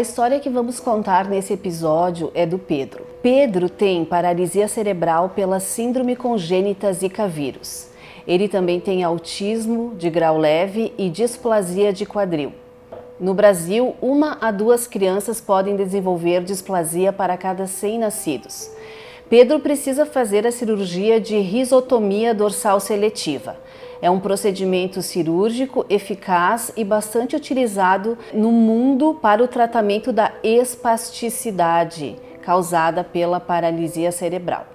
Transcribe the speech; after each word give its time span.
A 0.00 0.02
história 0.02 0.40
que 0.40 0.48
vamos 0.48 0.80
contar 0.80 1.28
nesse 1.28 1.52
episódio 1.52 2.30
é 2.34 2.46
do 2.46 2.58
Pedro. 2.58 3.04
Pedro 3.22 3.68
tem 3.68 4.02
paralisia 4.02 4.66
cerebral 4.66 5.28
pela 5.28 5.60
síndrome 5.60 6.16
congênita 6.16 6.90
Zika 6.90 7.28
vírus. 7.28 7.88
Ele 8.26 8.48
também 8.48 8.80
tem 8.80 9.04
autismo 9.04 9.94
de 9.98 10.08
grau 10.08 10.38
leve 10.38 10.90
e 10.96 11.10
displasia 11.10 11.92
de 11.92 12.06
quadril. 12.06 12.50
No 13.20 13.34
Brasil, 13.34 13.94
uma 14.00 14.38
a 14.40 14.50
duas 14.50 14.86
crianças 14.86 15.38
podem 15.38 15.76
desenvolver 15.76 16.44
displasia 16.44 17.12
para 17.12 17.36
cada 17.36 17.66
100 17.66 17.98
nascidos. 17.98 18.70
Pedro 19.28 19.60
precisa 19.60 20.06
fazer 20.06 20.46
a 20.46 20.50
cirurgia 20.50 21.20
de 21.20 21.38
risotomia 21.40 22.34
dorsal 22.34 22.80
seletiva. 22.80 23.58
É 24.02 24.10
um 24.10 24.18
procedimento 24.18 25.02
cirúrgico 25.02 25.84
eficaz 25.90 26.72
e 26.76 26.82
bastante 26.84 27.36
utilizado 27.36 28.16
no 28.32 28.50
mundo 28.50 29.18
para 29.20 29.42
o 29.42 29.48
tratamento 29.48 30.10
da 30.10 30.32
espasticidade 30.42 32.16
causada 32.42 33.04
pela 33.04 33.38
paralisia 33.38 34.10
cerebral. 34.10 34.66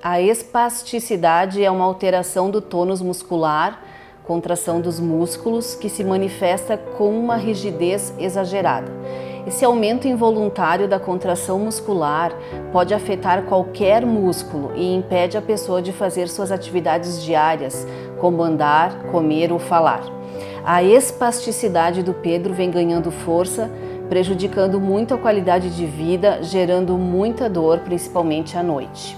A 0.00 0.20
espasticidade 0.20 1.62
é 1.62 1.68
uma 1.68 1.84
alteração 1.84 2.50
do 2.50 2.60
tônus 2.60 3.02
muscular, 3.02 3.82
contração 4.24 4.80
dos 4.80 5.00
músculos, 5.00 5.74
que 5.74 5.88
se 5.88 6.04
manifesta 6.04 6.76
com 6.76 7.10
uma 7.18 7.36
rigidez 7.36 8.14
exagerada. 8.16 8.92
Esse 9.46 9.64
aumento 9.64 10.06
involuntário 10.06 10.86
da 10.86 11.00
contração 11.00 11.58
muscular 11.58 12.32
pode 12.70 12.92
afetar 12.92 13.44
qualquer 13.44 14.04
músculo 14.04 14.72
e 14.76 14.94
impede 14.94 15.38
a 15.38 15.42
pessoa 15.42 15.80
de 15.80 15.90
fazer 15.90 16.28
suas 16.28 16.52
atividades 16.52 17.22
diárias, 17.24 17.86
como 18.18 18.42
andar, 18.42 19.04
comer 19.10 19.52
ou 19.52 19.58
falar. 19.58 20.02
A 20.64 20.82
espasticidade 20.82 22.02
do 22.02 22.12
Pedro 22.12 22.52
vem 22.52 22.70
ganhando 22.70 23.10
força, 23.10 23.70
prejudicando 24.08 24.80
muito 24.80 25.14
a 25.14 25.18
qualidade 25.18 25.70
de 25.70 25.86
vida, 25.86 26.42
gerando 26.42 26.96
muita 26.98 27.48
dor, 27.48 27.80
principalmente 27.80 28.56
à 28.56 28.62
noite. 28.62 29.16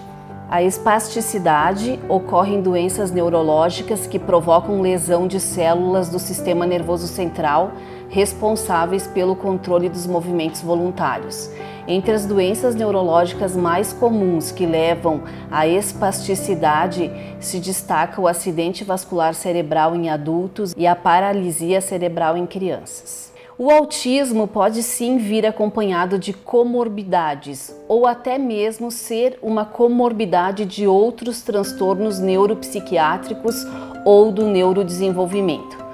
A 0.50 0.62
espasticidade 0.62 2.00
ocorre 2.08 2.54
em 2.54 2.60
doenças 2.60 3.12
neurológicas 3.12 4.06
que 4.06 4.18
provocam 4.18 4.80
lesão 4.80 5.28
de 5.28 5.38
células 5.38 6.08
do 6.08 6.18
sistema 6.18 6.66
nervoso 6.66 7.06
central 7.06 7.70
responsáveis 8.08 9.06
pelo 9.06 9.36
controle 9.36 9.88
dos 9.88 10.08
movimentos 10.08 10.60
voluntários. 10.60 11.48
Entre 11.90 12.12
as 12.12 12.24
doenças 12.24 12.76
neurológicas 12.76 13.56
mais 13.56 13.92
comuns 13.92 14.52
que 14.52 14.64
levam 14.64 15.22
à 15.50 15.66
espasticidade 15.66 17.10
se 17.40 17.58
destaca 17.58 18.20
o 18.20 18.28
acidente 18.28 18.84
vascular 18.84 19.34
cerebral 19.34 19.96
em 19.96 20.08
adultos 20.08 20.72
e 20.76 20.86
a 20.86 20.94
paralisia 20.94 21.80
cerebral 21.80 22.36
em 22.36 22.46
crianças. 22.46 23.32
O 23.58 23.72
autismo 23.72 24.46
pode 24.46 24.84
sim 24.84 25.18
vir 25.18 25.44
acompanhado 25.44 26.16
de 26.16 26.32
comorbidades 26.32 27.74
ou 27.88 28.06
até 28.06 28.38
mesmo 28.38 28.92
ser 28.92 29.36
uma 29.42 29.64
comorbidade 29.64 30.64
de 30.64 30.86
outros 30.86 31.42
transtornos 31.42 32.20
neuropsiquiátricos 32.20 33.66
ou 34.04 34.30
do 34.30 34.46
neurodesenvolvimento. 34.46 35.89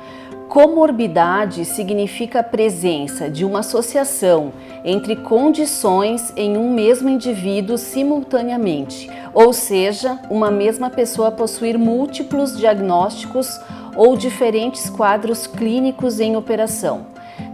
Comorbidade 0.48 1.64
significa 1.64 2.40
a 2.40 2.42
presença 2.42 3.28
de 3.28 3.44
uma 3.44 3.58
associação 3.58 4.52
entre 4.84 5.16
condições 5.16 6.32
em 6.36 6.56
um 6.56 6.72
mesmo 6.72 7.08
indivíduo 7.08 7.76
simultaneamente, 7.76 9.10
ou 9.34 9.52
seja, 9.52 10.18
uma 10.30 10.50
mesma 10.50 10.88
pessoa 10.88 11.32
possuir 11.32 11.76
múltiplos 11.76 12.56
diagnósticos 12.56 13.60
ou 13.96 14.16
diferentes 14.16 14.88
quadros 14.88 15.46
clínicos 15.46 16.20
em 16.20 16.36
operação. 16.36 17.06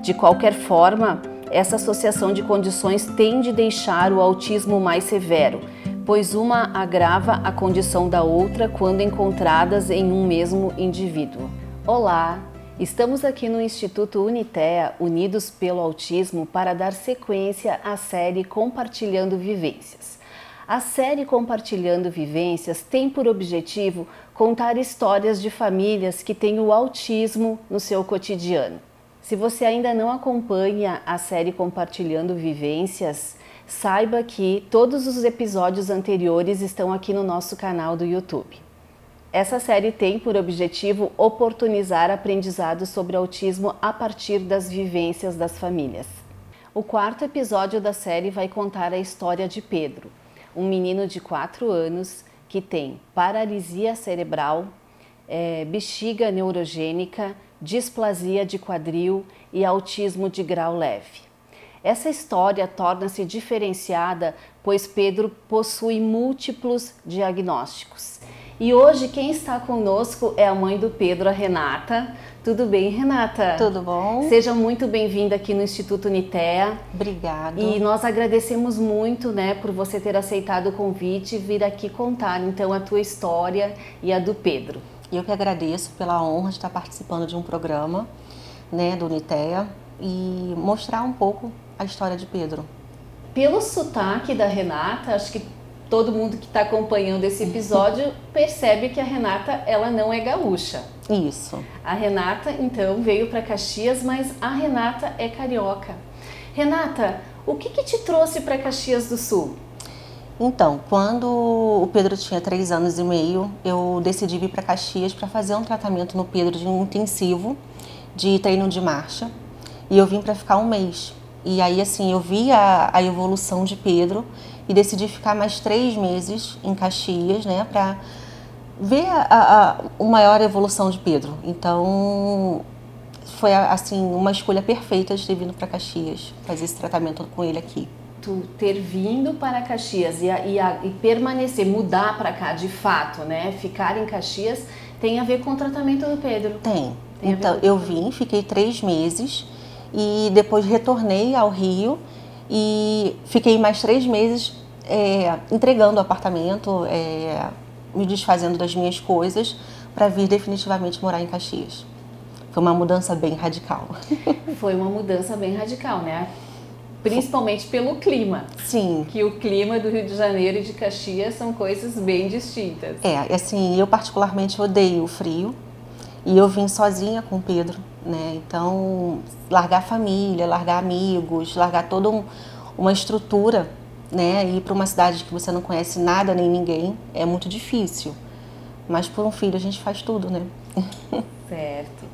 De 0.02 0.12
qualquer 0.12 0.52
forma, 0.52 1.22
essa 1.50 1.76
associação 1.76 2.32
de 2.32 2.42
condições 2.42 3.06
tende 3.16 3.48
a 3.48 3.52
deixar 3.52 4.12
o 4.12 4.20
autismo 4.20 4.78
mais 4.78 5.04
severo, 5.04 5.60
pois 6.04 6.34
uma 6.34 6.70
agrava 6.74 7.40
a 7.42 7.50
condição 7.50 8.08
da 8.08 8.22
outra 8.22 8.68
quando 8.68 9.00
encontradas 9.00 9.90
em 9.90 10.12
um 10.12 10.26
mesmo 10.26 10.72
indivíduo. 10.76 11.48
Olá, 11.86 12.51
estamos 12.82 13.24
aqui 13.24 13.48
no 13.48 13.60
Instituto 13.60 14.24
Unitea, 14.24 14.96
Unidos 14.98 15.48
pelo 15.48 15.78
Autismo, 15.78 16.44
para 16.44 16.74
dar 16.74 16.92
sequência 16.92 17.80
à 17.84 17.96
série 17.96 18.42
Compartilhando 18.42 19.36
Vivências. 19.36 20.18
A 20.66 20.80
série 20.80 21.24
Compartilhando 21.24 22.10
Vivências 22.10 22.82
tem 22.82 23.08
por 23.08 23.28
objetivo 23.28 24.08
contar 24.34 24.76
histórias 24.76 25.40
de 25.40 25.48
famílias 25.48 26.24
que 26.24 26.34
têm 26.34 26.58
o 26.58 26.72
autismo 26.72 27.58
no 27.70 27.78
seu 27.78 28.02
cotidiano. 28.02 28.80
Se 29.20 29.36
você 29.36 29.64
ainda 29.64 29.94
não 29.94 30.10
acompanha 30.10 31.02
a 31.06 31.18
série 31.18 31.52
Compartilhando 31.52 32.34
Vivências, 32.34 33.36
saiba 33.64 34.24
que 34.24 34.66
todos 34.70 35.06
os 35.06 35.22
episódios 35.22 35.88
anteriores 35.88 36.60
estão 36.60 36.92
aqui 36.92 37.12
no 37.12 37.22
nosso 37.22 37.56
canal 37.56 37.96
do 37.96 38.04
YouTube. 38.04 38.71
Essa 39.32 39.58
série 39.58 39.90
tem 39.90 40.18
por 40.18 40.36
objetivo 40.36 41.10
oportunizar 41.16 42.10
aprendizado 42.10 42.84
sobre 42.84 43.16
autismo 43.16 43.74
a 43.80 43.90
partir 43.90 44.38
das 44.40 44.70
vivências 44.70 45.36
das 45.36 45.58
famílias. 45.58 46.06
O 46.74 46.82
quarto 46.82 47.24
episódio 47.24 47.80
da 47.80 47.94
série 47.94 48.28
vai 48.28 48.46
contar 48.46 48.92
a 48.92 48.98
história 48.98 49.48
de 49.48 49.62
Pedro, 49.62 50.12
um 50.54 50.68
menino 50.68 51.06
de 51.06 51.18
4 51.18 51.70
anos 51.70 52.26
que 52.46 52.60
tem 52.60 53.00
paralisia 53.14 53.96
cerebral, 53.96 54.66
é, 55.26 55.64
bexiga 55.64 56.30
neurogênica, 56.30 57.34
displasia 57.58 58.44
de 58.44 58.58
quadril 58.58 59.24
e 59.50 59.64
autismo 59.64 60.28
de 60.28 60.42
grau 60.42 60.76
leve. 60.76 61.22
Essa 61.82 62.10
história 62.10 62.68
torna-se 62.68 63.24
diferenciada 63.24 64.36
pois 64.62 64.86
Pedro 64.86 65.30
possui 65.48 66.00
múltiplos 66.00 66.92
diagnósticos. 67.06 68.21
E 68.62 68.72
hoje 68.72 69.08
quem 69.08 69.32
está 69.32 69.58
conosco 69.58 70.34
é 70.36 70.46
a 70.46 70.54
mãe 70.54 70.78
do 70.78 70.88
Pedro, 70.88 71.28
a 71.28 71.32
Renata. 71.32 72.14
Tudo 72.44 72.64
bem, 72.64 72.90
Renata? 72.90 73.56
Tudo 73.58 73.82
bom? 73.82 74.28
Seja 74.28 74.54
muito 74.54 74.86
bem-vinda 74.86 75.34
aqui 75.34 75.52
no 75.52 75.62
Instituto 75.62 76.06
Unitea. 76.06 76.78
Obrigada. 76.94 77.60
E 77.60 77.80
nós 77.80 78.04
agradecemos 78.04 78.78
muito, 78.78 79.32
né, 79.32 79.54
por 79.54 79.72
você 79.72 79.98
ter 79.98 80.16
aceitado 80.16 80.68
o 80.68 80.72
convite 80.72 81.34
e 81.34 81.38
vir 81.40 81.64
aqui 81.64 81.88
contar 81.88 82.40
então 82.40 82.72
a 82.72 82.78
tua 82.78 83.00
história 83.00 83.74
e 84.00 84.12
a 84.12 84.20
do 84.20 84.32
Pedro. 84.32 84.80
Eu 85.10 85.24
que 85.24 85.32
agradeço 85.32 85.90
pela 85.98 86.22
honra 86.22 86.50
de 86.50 86.58
estar 86.58 86.70
participando 86.70 87.26
de 87.26 87.34
um 87.34 87.42
programa 87.42 88.06
né, 88.70 88.94
do 88.94 89.06
Unitea 89.06 89.66
e 90.00 90.54
mostrar 90.56 91.02
um 91.02 91.12
pouco 91.12 91.50
a 91.76 91.84
história 91.84 92.16
de 92.16 92.26
Pedro. 92.26 92.64
Pelo 93.34 93.60
sotaque 93.60 94.36
da 94.36 94.46
Renata, 94.46 95.16
acho 95.16 95.32
que 95.32 95.42
todo 95.92 96.10
mundo 96.10 96.38
que 96.38 96.46
está 96.46 96.62
acompanhando 96.62 97.22
esse 97.24 97.42
episódio 97.42 98.14
percebe 98.32 98.88
que 98.88 98.98
a 98.98 99.04
Renata 99.04 99.62
ela 99.66 99.90
não 99.90 100.10
é 100.10 100.20
gaúcha. 100.20 100.82
Isso. 101.10 101.62
A 101.84 101.92
Renata 101.92 102.50
então 102.50 103.02
veio 103.02 103.28
para 103.28 103.42
Caxias, 103.42 104.02
mas 104.02 104.32
a 104.40 104.48
Renata 104.48 105.12
é 105.18 105.28
carioca. 105.28 105.94
Renata, 106.54 107.20
o 107.44 107.56
que, 107.56 107.68
que 107.68 107.84
te 107.84 107.98
trouxe 107.98 108.40
para 108.40 108.56
Caxias 108.56 109.10
do 109.10 109.18
Sul? 109.18 109.54
Então, 110.40 110.80
quando 110.88 111.26
o 111.26 111.86
Pedro 111.92 112.16
tinha 112.16 112.40
três 112.40 112.72
anos 112.72 112.98
e 112.98 113.04
meio, 113.04 113.50
eu 113.62 114.00
decidi 114.02 114.38
vir 114.38 114.48
para 114.48 114.62
Caxias 114.62 115.12
para 115.12 115.28
fazer 115.28 115.56
um 115.56 115.62
tratamento 115.62 116.16
no 116.16 116.24
Pedro 116.24 116.58
de 116.58 116.66
um 116.66 116.84
intensivo 116.84 117.54
de 118.16 118.38
treino 118.38 118.66
de 118.66 118.80
marcha. 118.80 119.30
E 119.90 119.98
eu 119.98 120.06
vim 120.06 120.22
para 120.22 120.34
ficar 120.34 120.56
um 120.56 120.64
mês. 120.64 121.12
E 121.44 121.60
aí, 121.60 121.82
assim, 121.82 122.12
eu 122.12 122.20
vi 122.20 122.50
a, 122.50 122.88
a 122.94 123.02
evolução 123.02 123.62
de 123.62 123.76
Pedro 123.76 124.24
e 124.68 124.74
decidi 124.74 125.08
ficar 125.08 125.34
mais 125.34 125.60
três 125.60 125.96
meses 125.96 126.58
em 126.62 126.74
Caxias, 126.74 127.44
né, 127.44 127.66
para 127.70 127.98
ver 128.80 129.06
a, 129.06 129.26
a, 129.30 129.76
a 130.00 130.04
maior 130.04 130.40
evolução 130.40 130.90
de 130.90 130.98
Pedro. 130.98 131.38
Então, 131.44 132.62
foi 133.38 133.54
assim 133.54 134.00
uma 134.14 134.30
escolha 134.30 134.62
perfeita 134.62 135.16
de 135.16 135.26
ter 135.26 135.34
vindo 135.34 135.52
para 135.52 135.66
Caxias 135.66 136.32
fazer 136.44 136.64
esse 136.64 136.76
tratamento 136.76 137.24
com 137.34 137.42
ele 137.44 137.58
aqui 137.58 137.88
tu 138.22 138.44
ter 138.56 138.74
vindo 138.74 139.34
para 139.34 139.60
Caxias 139.62 140.22
e, 140.22 140.26
e, 140.26 140.58
e 140.86 140.90
permanecer, 141.02 141.66
mudar 141.66 142.16
para 142.16 142.32
cá 142.32 142.52
de 142.52 142.68
fato, 142.68 143.22
né? 143.22 143.52
Ficar 143.52 143.98
em 143.98 144.06
Caxias 144.06 144.64
tem 145.00 145.18
a 145.18 145.24
ver 145.24 145.40
com 145.40 145.50
o 145.50 145.56
tratamento 145.56 146.06
do 146.06 146.16
Pedro. 146.22 146.60
Tem. 146.62 146.96
tem 147.20 147.32
então, 147.32 147.58
eu 147.62 147.76
vim, 147.76 148.10
fiquei 148.12 148.42
três 148.42 148.80
meses 148.80 149.44
e 149.92 150.30
depois 150.32 150.64
retornei 150.64 151.34
ao 151.34 151.50
Rio 151.50 151.98
e 152.50 153.16
fiquei 153.26 153.58
mais 153.58 153.80
três 153.80 154.06
meses 154.06 154.54
é, 154.84 155.38
entregando 155.50 155.98
o 155.98 156.00
apartamento, 156.00 156.84
é, 156.86 157.48
me 157.94 158.06
desfazendo 158.06 158.58
das 158.58 158.74
minhas 158.74 158.98
coisas 158.98 159.56
para 159.94 160.08
vir 160.08 160.28
definitivamente 160.28 161.02
morar 161.02 161.20
em 161.20 161.26
Caxias. 161.26 161.84
Foi 162.50 162.62
uma 162.62 162.74
mudança 162.74 163.14
bem 163.14 163.34
radical. 163.34 163.88
Foi 164.56 164.74
uma 164.74 164.90
mudança 164.90 165.36
bem 165.36 165.56
radical, 165.56 166.00
né? 166.00 166.28
Principalmente 167.02 167.66
pelo 167.66 167.96
clima. 167.96 168.44
Sim. 168.64 169.06
Que 169.10 169.24
o 169.24 169.38
clima 169.38 169.80
do 169.80 169.88
Rio 169.88 170.06
de 170.06 170.14
Janeiro 170.14 170.58
e 170.58 170.62
de 170.62 170.72
Caxias 170.72 171.34
são 171.34 171.52
coisas 171.52 171.94
bem 171.94 172.28
distintas. 172.28 172.96
É, 173.02 173.34
assim, 173.34 173.78
eu 173.78 173.86
particularmente 173.86 174.60
odeio 174.60 175.02
o 175.02 175.08
frio. 175.08 175.54
E 176.24 176.38
eu 176.38 176.46
vim 176.46 176.68
sozinha 176.68 177.20
com 177.20 177.36
o 177.36 177.42
Pedro. 177.42 177.78
Né? 178.04 178.34
Então, 178.36 179.20
largar 179.50 179.78
a 179.78 179.82
família, 179.82 180.46
largar 180.46 180.78
amigos, 180.78 181.56
largar 181.56 181.88
toda 181.88 182.10
um, 182.10 182.24
uma 182.76 182.92
estrutura, 182.92 183.68
né? 184.10 184.44
Ir 184.48 184.60
para 184.60 184.72
uma 184.72 184.86
cidade 184.86 185.24
que 185.24 185.32
você 185.32 185.50
não 185.50 185.60
conhece 185.60 185.98
nada 185.98 186.34
nem 186.34 186.48
ninguém 186.48 186.96
é 187.14 187.24
muito 187.24 187.48
difícil. 187.48 188.14
Mas 188.88 189.08
por 189.08 189.24
um 189.24 189.30
filho 189.30 189.56
a 189.56 189.60
gente 189.60 189.80
faz 189.80 190.02
tudo, 190.02 190.30
né? 190.30 190.42
Certo. 191.48 192.04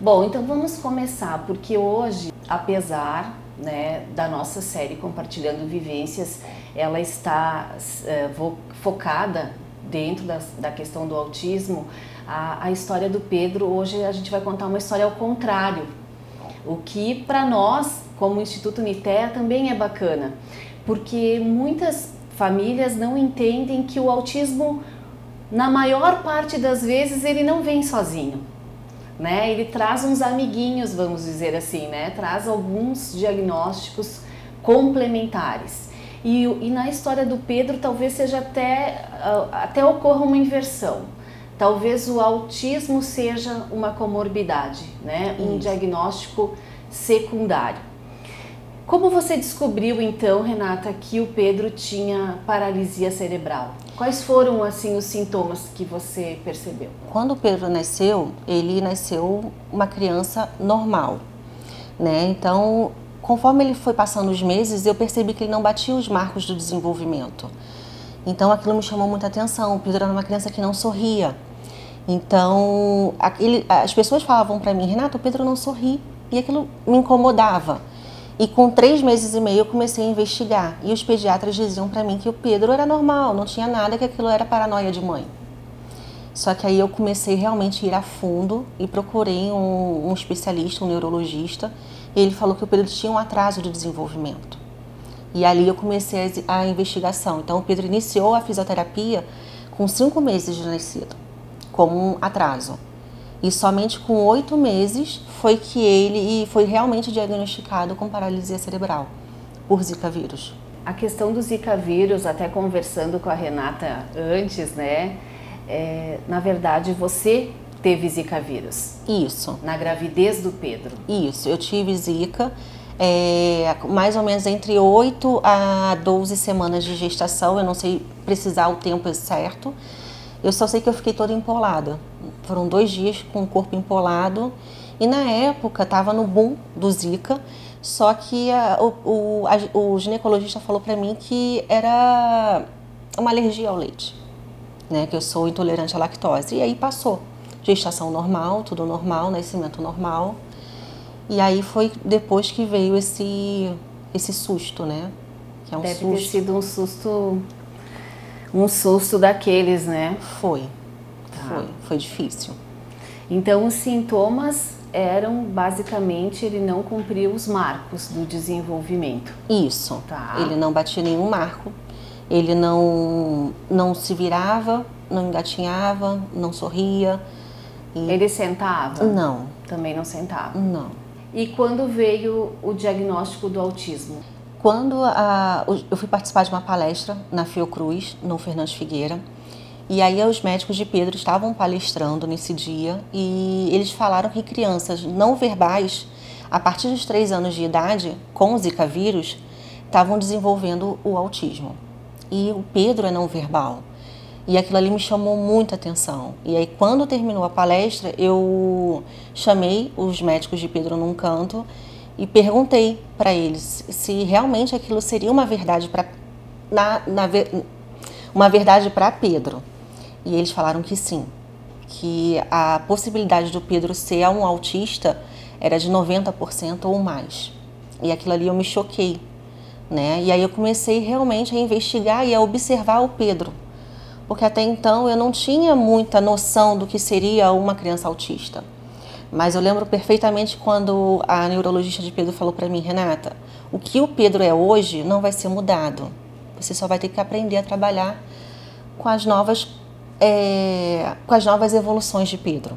Bom, 0.00 0.24
então 0.24 0.44
vamos 0.46 0.78
começar, 0.78 1.44
porque 1.46 1.76
hoje, 1.76 2.32
apesar 2.48 3.36
né, 3.58 4.06
da 4.14 4.28
nossa 4.28 4.60
série 4.60 4.94
Compartilhando 4.94 5.68
Vivências, 5.68 6.40
ela 6.74 7.00
está 7.00 7.74
é, 8.06 8.30
focada 8.80 9.52
dentro 9.90 10.24
da, 10.24 10.40
da 10.58 10.70
questão 10.70 11.06
do 11.06 11.14
autismo. 11.16 11.86
A, 12.28 12.66
a 12.66 12.70
história 12.70 13.08
do 13.08 13.18
Pedro, 13.18 13.64
hoje 13.66 14.04
a 14.04 14.12
gente 14.12 14.30
vai 14.30 14.40
contar 14.40 14.66
uma 14.66 14.76
história 14.78 15.04
ao 15.04 15.12
contrário, 15.12 15.86
o 16.66 16.76
que 16.76 17.24
para 17.24 17.46
nós, 17.46 18.02
como 18.18 18.40
Instituto 18.40 18.82
Unitea, 18.82 19.30
também 19.30 19.70
é 19.70 19.74
bacana, 19.74 20.34
porque 20.84 21.40
muitas 21.42 22.12
famílias 22.36 22.94
não 22.94 23.16
entendem 23.16 23.82
que 23.82 23.98
o 23.98 24.10
autismo, 24.10 24.82
na 25.50 25.70
maior 25.70 26.22
parte 26.22 26.58
das 26.58 26.82
vezes, 26.82 27.24
ele 27.24 27.42
não 27.42 27.62
vem 27.62 27.82
sozinho 27.82 28.42
né? 29.18 29.50
Ele 29.50 29.64
traz 29.64 30.04
uns 30.04 30.22
amiguinhos, 30.22 30.94
vamos 30.94 31.24
dizer 31.24 31.54
assim, 31.56 31.88
né? 31.88 32.10
Traz 32.10 32.46
alguns 32.46 33.12
diagnósticos 33.12 34.20
complementares. 34.62 35.88
E, 36.24 36.44
e 36.44 36.70
na 36.70 36.88
história 36.88 37.24
do 37.26 37.36
Pedro 37.38 37.78
talvez 37.78 38.12
seja 38.12 38.38
até, 38.38 39.06
ah, 39.20 39.48
até 39.52 39.84
ocorra 39.84 40.24
uma 40.24 40.36
inversão. 40.36 41.02
Talvez 41.58 42.08
o 42.08 42.20
autismo 42.20 43.02
seja 43.02 43.66
uma 43.72 43.90
comorbidade, 43.90 44.84
né? 45.02 45.36
Um 45.40 45.58
diagnóstico 45.58 46.54
secundário. 46.88 47.80
Como 48.86 49.10
você 49.10 49.36
descobriu 49.36 50.00
então, 50.00 50.40
Renata, 50.40 50.90
que 50.92 51.20
o 51.20 51.26
Pedro 51.26 51.68
tinha 51.68 52.38
paralisia 52.46 53.10
cerebral? 53.10 53.74
Quais 53.96 54.22
foram 54.22 54.62
assim 54.62 54.96
os 54.96 55.04
sintomas 55.04 55.68
que 55.74 55.84
você 55.84 56.38
percebeu? 56.44 56.88
Quando 57.10 57.32
o 57.32 57.36
Pedro 57.36 57.68
nasceu, 57.68 58.30
ele 58.46 58.80
nasceu 58.80 59.52
uma 59.70 59.86
criança 59.86 60.48
normal, 60.58 61.18
né? 61.98 62.28
Então, 62.30 62.92
conforme 63.20 63.64
ele 63.64 63.74
foi 63.74 63.92
passando 63.92 64.30
os 64.30 64.40
meses, 64.40 64.86
eu 64.86 64.94
percebi 64.94 65.34
que 65.34 65.44
ele 65.44 65.50
não 65.50 65.60
batia 65.60 65.94
os 65.94 66.08
marcos 66.08 66.46
do 66.46 66.54
desenvolvimento. 66.54 67.50
Então, 68.24 68.50
aquilo 68.50 68.74
me 68.74 68.82
chamou 68.82 69.08
muita 69.08 69.26
atenção. 69.26 69.76
O 69.76 69.80
Pedro 69.80 70.04
era 70.04 70.12
uma 70.12 70.22
criança 70.22 70.50
que 70.50 70.60
não 70.60 70.72
sorria. 70.72 71.36
Então, 72.08 73.12
aquele, 73.18 73.66
as 73.68 73.92
pessoas 73.92 74.22
falavam 74.22 74.58
para 74.58 74.72
mim, 74.72 74.86
Renata, 74.86 75.18
o 75.18 75.20
Pedro 75.20 75.44
não 75.44 75.54
sorri. 75.54 76.00
E 76.32 76.38
aquilo 76.38 76.66
me 76.86 76.96
incomodava. 76.96 77.80
E 78.38 78.46
com 78.46 78.70
três 78.70 79.02
meses 79.02 79.34
e 79.34 79.40
meio 79.40 79.58
eu 79.58 79.64
comecei 79.66 80.04
a 80.04 80.08
investigar. 80.08 80.78
E 80.82 80.92
os 80.92 81.02
pediatras 81.02 81.54
diziam 81.54 81.88
para 81.88 82.02
mim 82.04 82.18
que 82.18 82.28
o 82.28 82.32
Pedro 82.32 82.72
era 82.72 82.86
normal, 82.86 83.34
não 83.34 83.44
tinha 83.44 83.66
nada, 83.66 83.98
que 83.98 84.04
aquilo 84.04 84.28
era 84.28 84.44
paranoia 84.44 84.90
de 84.90 85.00
mãe. 85.00 85.26
Só 86.32 86.54
que 86.54 86.66
aí 86.66 86.78
eu 86.78 86.88
comecei 86.88 87.34
realmente 87.34 87.84
a 87.84 87.88
ir 87.88 87.94
a 87.94 88.02
fundo 88.02 88.64
e 88.78 88.86
procurei 88.86 89.50
um, 89.50 90.08
um 90.08 90.14
especialista, 90.14 90.84
um 90.84 90.88
neurologista. 90.88 91.72
E 92.14 92.20
ele 92.20 92.30
falou 92.30 92.54
que 92.54 92.62
o 92.62 92.66
Pedro 92.66 92.86
tinha 92.86 93.10
um 93.10 93.18
atraso 93.18 93.60
de 93.60 93.70
desenvolvimento. 93.70 94.56
E 95.34 95.44
ali 95.44 95.66
eu 95.66 95.74
comecei 95.74 96.44
a, 96.46 96.60
a 96.60 96.66
investigação. 96.66 97.40
Então 97.40 97.58
o 97.58 97.62
Pedro 97.62 97.86
iniciou 97.86 98.34
a 98.34 98.40
fisioterapia 98.40 99.26
com 99.76 99.88
cinco 99.88 100.20
meses 100.20 100.56
de 100.56 100.64
nascido, 100.64 101.16
como 101.78 101.96
um 101.96 102.18
atraso. 102.20 102.76
E 103.40 103.52
somente 103.52 104.00
com 104.00 104.26
oito 104.26 104.56
meses 104.56 105.20
foi 105.40 105.56
que 105.56 105.78
ele 105.78 106.44
foi 106.46 106.64
realmente 106.64 107.12
diagnosticado 107.12 107.94
com 107.94 108.08
paralisia 108.08 108.58
cerebral 108.58 109.06
por 109.68 109.80
Zika 109.80 110.10
vírus. 110.10 110.52
A 110.84 110.92
questão 110.92 111.32
do 111.32 111.40
Zika 111.40 111.76
vírus, 111.76 112.26
até 112.26 112.48
conversando 112.48 113.20
com 113.20 113.30
a 113.30 113.34
Renata 113.34 114.06
antes, 114.16 114.72
né? 114.72 115.18
É, 115.68 116.18
na 116.26 116.40
verdade, 116.40 116.92
você 116.94 117.52
teve 117.80 118.08
Zika 118.08 118.40
vírus. 118.40 118.94
Isso. 119.06 119.56
Na 119.62 119.76
gravidez 119.76 120.42
do 120.42 120.50
Pedro. 120.50 120.96
Isso, 121.08 121.48
eu 121.48 121.56
tive 121.56 121.96
Zika. 121.96 122.50
É, 122.98 123.76
mais 123.88 124.16
ou 124.16 124.24
menos 124.24 124.46
entre 124.46 124.76
8 124.76 125.40
a 125.44 125.96
12 126.02 126.36
semanas 126.36 126.82
de 126.82 126.96
gestação, 126.96 127.56
eu 127.56 127.64
não 127.64 127.74
sei 127.74 128.04
precisar 128.26 128.66
o 128.66 128.74
tempo 128.74 129.14
certo. 129.14 129.72
Eu 130.42 130.52
só 130.52 130.66
sei 130.66 130.80
que 130.80 130.88
eu 130.88 130.92
fiquei 130.92 131.12
toda 131.12 131.32
empolada. 131.32 131.98
Foram 132.44 132.68
dois 132.68 132.90
dias 132.90 133.24
com 133.32 133.42
o 133.42 133.46
corpo 133.46 133.74
empolado 133.74 134.52
e 135.00 135.06
na 135.06 135.22
época 135.30 135.82
estava 135.82 136.12
no 136.12 136.26
boom 136.26 136.56
do 136.74 136.90
Zika, 136.90 137.40
só 137.80 138.12
que 138.14 138.50
a, 138.50 138.78
o, 138.80 139.44
a, 139.46 139.78
o 139.78 139.98
ginecologista 139.98 140.58
falou 140.60 140.80
para 140.80 140.96
mim 140.96 141.16
que 141.18 141.64
era 141.68 142.64
uma 143.16 143.30
alergia 143.30 143.68
ao 143.68 143.76
leite, 143.76 144.14
né? 144.90 145.06
Que 145.06 145.14
eu 145.16 145.20
sou 145.20 145.48
intolerante 145.48 145.94
à 145.94 145.98
lactose. 145.98 146.56
E 146.56 146.62
aí 146.62 146.74
passou. 146.74 147.20
Gestação 147.62 148.10
normal, 148.10 148.62
tudo 148.62 148.86
normal, 148.86 149.30
nascimento 149.30 149.82
normal. 149.82 150.36
E 151.28 151.40
aí 151.40 151.62
foi 151.62 151.92
depois 152.04 152.50
que 152.50 152.64
veio 152.64 152.96
esse, 152.96 153.70
esse 154.14 154.32
susto, 154.32 154.84
né? 154.84 155.10
Que 155.66 155.74
é 155.74 155.78
um 155.78 155.82
Deve 155.82 156.00
susto. 156.00 156.14
ter 156.14 156.20
sido 156.30 156.56
um 156.56 156.62
susto, 156.62 157.42
um 158.52 158.68
susto 158.68 159.18
daqueles, 159.18 159.86
né? 159.86 160.16
Foi, 160.40 160.62
tá. 161.30 161.48
foi, 161.48 161.66
foi 161.86 161.96
difícil. 161.96 162.54
Então 163.30 163.66
os 163.66 163.74
sintomas 163.74 164.78
eram 164.92 165.44
basicamente 165.44 166.44
ele 166.44 166.58
não 166.58 166.82
cumpria 166.82 167.28
os 167.28 167.46
marcos 167.46 168.08
do 168.08 168.26
desenvolvimento. 168.26 169.32
Isso. 169.48 170.02
Tá. 170.08 170.36
Ele 170.38 170.56
não 170.56 170.72
batia 170.72 171.02
nenhum 171.02 171.28
marco. 171.28 171.72
Ele 172.30 172.54
não 172.54 173.52
não 173.70 173.94
se 173.94 174.14
virava, 174.14 174.84
não 175.10 175.28
engatinhava, 175.28 176.20
não 176.32 176.52
sorria. 176.52 177.20
E... 177.94 178.10
Ele 178.10 178.28
sentava? 178.28 179.04
Não. 179.04 179.46
Também 179.66 179.94
não 179.94 180.04
sentava? 180.04 180.58
Não. 180.58 180.90
E 181.32 181.48
quando 181.48 181.86
veio 181.86 182.52
o 182.62 182.72
diagnóstico 182.72 183.48
do 183.48 183.60
autismo? 183.60 184.20
Quando 184.60 185.04
a, 185.04 185.64
eu 185.88 185.96
fui 185.96 186.08
participar 186.08 186.42
de 186.42 186.50
uma 186.50 186.60
palestra 186.60 187.16
na 187.30 187.44
Fiocruz, 187.44 188.16
no 188.20 188.36
Fernandes 188.38 188.74
Figueira, 188.74 189.20
e 189.88 190.02
aí 190.02 190.20
os 190.24 190.42
médicos 190.42 190.74
de 190.74 190.84
Pedro 190.84 191.14
estavam 191.14 191.54
palestrando 191.54 192.26
nesse 192.26 192.52
dia 192.52 193.00
e 193.12 193.70
eles 193.72 193.92
falaram 193.92 194.28
que 194.28 194.42
crianças 194.42 195.04
não 195.04 195.36
verbais, 195.36 196.08
a 196.50 196.58
partir 196.58 196.88
dos 196.88 197.04
3 197.04 197.30
anos 197.30 197.54
de 197.54 197.62
idade, 197.62 198.16
com 198.34 198.52
o 198.54 198.58
Zika 198.58 198.84
vírus, 198.84 199.38
estavam 199.86 200.18
desenvolvendo 200.18 200.98
o 201.04 201.16
autismo. 201.16 201.76
E 202.28 202.50
o 202.50 202.64
Pedro 202.72 203.06
é 203.06 203.12
não 203.12 203.28
verbal. 203.28 203.78
E 204.46 204.58
aquilo 204.58 204.78
ali 204.78 204.90
me 204.90 204.98
chamou 204.98 205.36
muita 205.36 205.76
atenção. 205.76 206.34
E 206.44 206.56
aí, 206.56 206.66
quando 206.66 207.06
terminou 207.06 207.44
a 207.44 207.50
palestra, 207.50 208.14
eu 208.18 209.04
chamei 209.34 209.92
os 209.96 210.20
médicos 210.20 210.58
de 210.58 210.66
Pedro 210.66 210.96
num 210.96 211.14
canto 211.14 211.64
e 212.18 212.26
perguntei 212.26 213.00
para 213.16 213.32
eles 213.32 213.84
se 213.88 214.24
realmente 214.24 214.74
aquilo 214.74 215.00
seria 215.00 215.30
uma 215.30 215.46
verdade 215.46 215.88
para 215.88 216.04
na, 216.70 217.00
na, 217.06 217.28
uma 218.34 218.48
verdade 218.48 218.90
para 218.90 219.10
Pedro. 219.10 219.62
E 220.24 220.34
eles 220.34 220.50
falaram 220.50 220.82
que 220.82 220.96
sim, 220.96 221.24
que 221.86 222.36
a 222.50 222.82
possibilidade 222.86 223.50
do 223.50 223.60
Pedro 223.60 223.94
ser 223.94 224.28
um 224.28 224.44
autista 224.44 225.22
era 225.60 225.78
de 225.78 225.90
90% 225.90 226.84
ou 226.84 226.98
mais. 226.98 227.52
E 228.02 228.12
aquilo 228.12 228.34
ali 228.34 228.46
eu 228.46 228.54
me 228.54 228.64
choquei, 228.64 229.20
né? 229.90 230.20
E 230.22 230.30
aí 230.30 230.42
eu 230.42 230.48
comecei 230.48 230.98
realmente 230.98 231.56
a 231.56 231.58
investigar 231.58 232.26
e 232.26 232.34
a 232.34 232.40
observar 232.40 233.00
o 233.00 233.08
Pedro, 233.08 233.52
porque 234.26 234.44
até 234.44 234.60
então 234.60 235.08
eu 235.08 235.16
não 235.16 235.32
tinha 235.32 235.74
muita 235.74 236.20
noção 236.20 236.76
do 236.76 236.86
que 236.86 236.98
seria 236.98 237.50
uma 237.52 237.74
criança 237.74 238.06
autista. 238.06 238.62
Mas 239.30 239.54
eu 239.54 239.60
lembro 239.60 239.84
perfeitamente 239.84 240.56
quando 240.56 241.22
a 241.28 241.48
neurologista 241.48 242.02
de 242.02 242.10
Pedro 242.10 242.32
falou 242.32 242.52
para 242.52 242.68
mim, 242.68 242.80
Renata, 242.80 243.36
o 243.70 243.78
que 243.78 244.00
o 244.00 244.08
Pedro 244.08 244.42
é 244.42 244.52
hoje 244.54 245.02
não 245.02 245.20
vai 245.20 245.32
ser 245.32 245.48
mudado. 245.48 246.10
Você 246.58 246.74
só 246.74 246.86
vai 246.86 246.98
ter 246.98 247.08
que 247.08 247.20
aprender 247.20 247.56
a 247.56 247.62
trabalhar 247.62 248.22
com 248.96 249.08
as 249.08 249.24
novas 249.24 249.68
é, 250.20 251.16
com 251.26 251.34
as 251.34 251.44
novas 251.44 251.74
evoluções 251.74 252.28
de 252.28 252.36
Pedro. 252.36 252.76